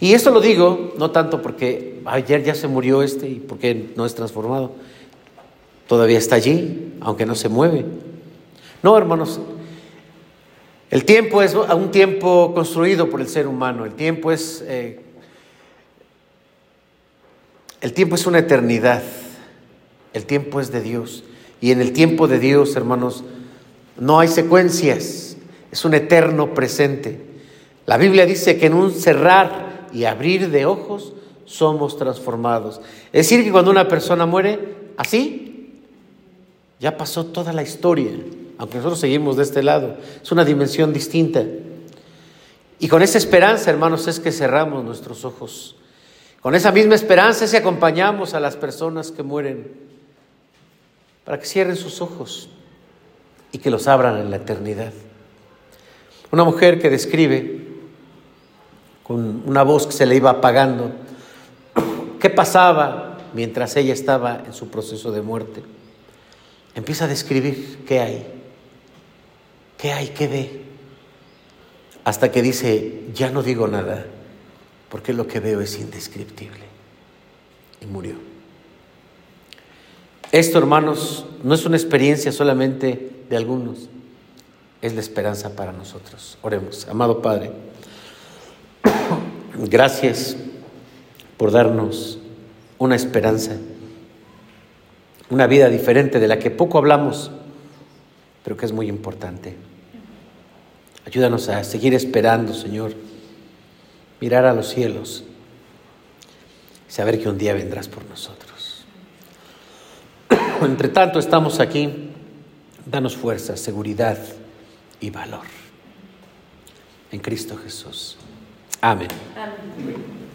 Y 0.00 0.12
esto 0.12 0.30
lo 0.30 0.40
digo 0.40 0.94
no 0.96 1.10
tanto 1.10 1.42
porque 1.42 2.00
ayer 2.04 2.44
ya 2.44 2.54
se 2.54 2.68
murió 2.68 3.02
este 3.02 3.28
y 3.28 3.34
porque 3.36 3.90
no 3.96 4.06
es 4.06 4.14
transformado. 4.14 4.72
Todavía 5.86 6.18
está 6.18 6.36
allí, 6.36 6.94
aunque 7.00 7.26
no 7.26 7.34
se 7.34 7.48
mueve. 7.48 7.84
No, 8.82 8.96
hermanos, 8.96 9.40
el 10.90 11.04
tiempo 11.04 11.42
es 11.42 11.54
un 11.54 11.90
tiempo 11.90 12.52
construido 12.54 13.10
por 13.10 13.20
el 13.20 13.28
ser 13.28 13.46
humano. 13.46 13.84
El 13.84 13.94
tiempo 13.94 14.30
es, 14.30 14.62
eh, 14.66 15.00
el 17.80 17.92
tiempo 17.92 18.14
es 18.14 18.26
una 18.26 18.38
eternidad. 18.38 19.02
El 20.12 20.24
tiempo 20.24 20.60
es 20.60 20.70
de 20.70 20.80
Dios. 20.80 21.24
Y 21.60 21.72
en 21.72 21.80
el 21.80 21.92
tiempo 21.92 22.28
de 22.28 22.38
Dios, 22.38 22.76
hermanos, 22.76 23.24
no 23.98 24.20
hay 24.20 24.28
secuencias. 24.28 25.36
Es 25.72 25.84
un 25.84 25.94
eterno 25.94 26.54
presente. 26.54 27.20
La 27.84 27.96
Biblia 27.96 28.26
dice 28.26 28.58
que 28.58 28.66
en 28.66 28.74
un 28.74 28.92
cerrar 28.92 29.67
y 29.92 30.04
abrir 30.04 30.50
de 30.50 30.66
ojos 30.66 31.12
somos 31.44 31.96
transformados. 31.96 32.80
Es 33.12 33.28
decir, 33.28 33.44
que 33.44 33.50
cuando 33.50 33.70
una 33.70 33.88
persona 33.88 34.26
muere 34.26 34.76
así, 34.96 35.82
ya 36.78 36.96
pasó 36.96 37.26
toda 37.26 37.52
la 37.52 37.62
historia, 37.62 38.12
aunque 38.58 38.76
nosotros 38.76 39.00
seguimos 39.00 39.36
de 39.36 39.42
este 39.42 39.62
lado. 39.62 39.96
Es 40.22 40.30
una 40.30 40.44
dimensión 40.44 40.92
distinta. 40.92 41.44
Y 42.78 42.88
con 42.88 43.02
esa 43.02 43.18
esperanza, 43.18 43.70
hermanos, 43.70 44.06
es 44.06 44.20
que 44.20 44.30
cerramos 44.30 44.84
nuestros 44.84 45.24
ojos. 45.24 45.76
Con 46.40 46.54
esa 46.54 46.70
misma 46.70 46.94
esperanza 46.94 47.44
es 47.44 47.50
que 47.50 47.56
acompañamos 47.56 48.34
a 48.34 48.40
las 48.40 48.56
personas 48.56 49.10
que 49.10 49.22
mueren 49.22 49.88
para 51.24 51.38
que 51.38 51.46
cierren 51.46 51.76
sus 51.76 52.00
ojos 52.00 52.48
y 53.52 53.58
que 53.58 53.70
los 53.70 53.88
abran 53.88 54.18
en 54.18 54.30
la 54.30 54.36
eternidad. 54.36 54.92
Una 56.30 56.44
mujer 56.44 56.80
que 56.80 56.90
describe 56.90 57.67
con 59.08 59.42
una 59.46 59.62
voz 59.62 59.86
que 59.86 59.92
se 59.92 60.04
le 60.04 60.16
iba 60.16 60.28
apagando, 60.28 60.92
qué 62.20 62.28
pasaba 62.28 63.18
mientras 63.32 63.74
ella 63.76 63.94
estaba 63.94 64.42
en 64.46 64.52
su 64.52 64.68
proceso 64.68 65.10
de 65.10 65.22
muerte. 65.22 65.62
Empieza 66.74 67.06
a 67.06 67.08
describir 67.08 67.84
qué 67.86 68.00
hay, 68.00 68.26
qué 69.78 69.92
hay, 69.92 70.08
qué 70.08 70.28
ve, 70.28 70.62
hasta 72.04 72.30
que 72.30 72.42
dice, 72.42 73.04
ya 73.14 73.30
no 73.30 73.42
digo 73.42 73.66
nada, 73.66 74.04
porque 74.90 75.14
lo 75.14 75.26
que 75.26 75.40
veo 75.40 75.62
es 75.62 75.78
indescriptible. 75.78 76.68
Y 77.80 77.86
murió. 77.86 78.16
Esto, 80.32 80.58
hermanos, 80.58 81.24
no 81.42 81.54
es 81.54 81.64
una 81.64 81.78
experiencia 81.78 82.30
solamente 82.30 83.24
de 83.30 83.36
algunos, 83.36 83.88
es 84.82 84.92
la 84.92 85.00
esperanza 85.00 85.56
para 85.56 85.72
nosotros. 85.72 86.36
Oremos, 86.42 86.86
amado 86.88 87.22
Padre. 87.22 87.50
Gracias 89.54 90.36
por 91.36 91.50
darnos 91.50 92.18
una 92.78 92.96
esperanza, 92.96 93.56
una 95.30 95.46
vida 95.46 95.68
diferente 95.68 96.20
de 96.20 96.28
la 96.28 96.38
que 96.38 96.50
poco 96.50 96.78
hablamos, 96.78 97.30
pero 98.44 98.56
que 98.56 98.66
es 98.66 98.72
muy 98.72 98.88
importante. 98.88 99.56
Ayúdanos 101.06 101.48
a 101.48 101.64
seguir 101.64 101.94
esperando, 101.94 102.52
Señor, 102.52 102.92
mirar 104.20 104.44
a 104.44 104.52
los 104.52 104.68
cielos 104.68 105.24
y 106.86 106.92
saber 106.92 107.20
que 107.20 107.28
un 107.28 107.38
día 107.38 107.54
vendrás 107.54 107.88
por 107.88 108.04
nosotros. 108.04 108.84
Entre 110.60 110.88
tanto 110.88 111.18
estamos 111.18 111.60
aquí, 111.60 112.10
danos 112.84 113.16
fuerza, 113.16 113.56
seguridad 113.56 114.18
y 115.00 115.10
valor. 115.10 115.46
En 117.10 117.20
Cristo 117.20 117.56
Jesús. 117.56 118.17
Amén. 118.80 119.08
Amén. 119.36 119.56
Amén. 119.76 120.27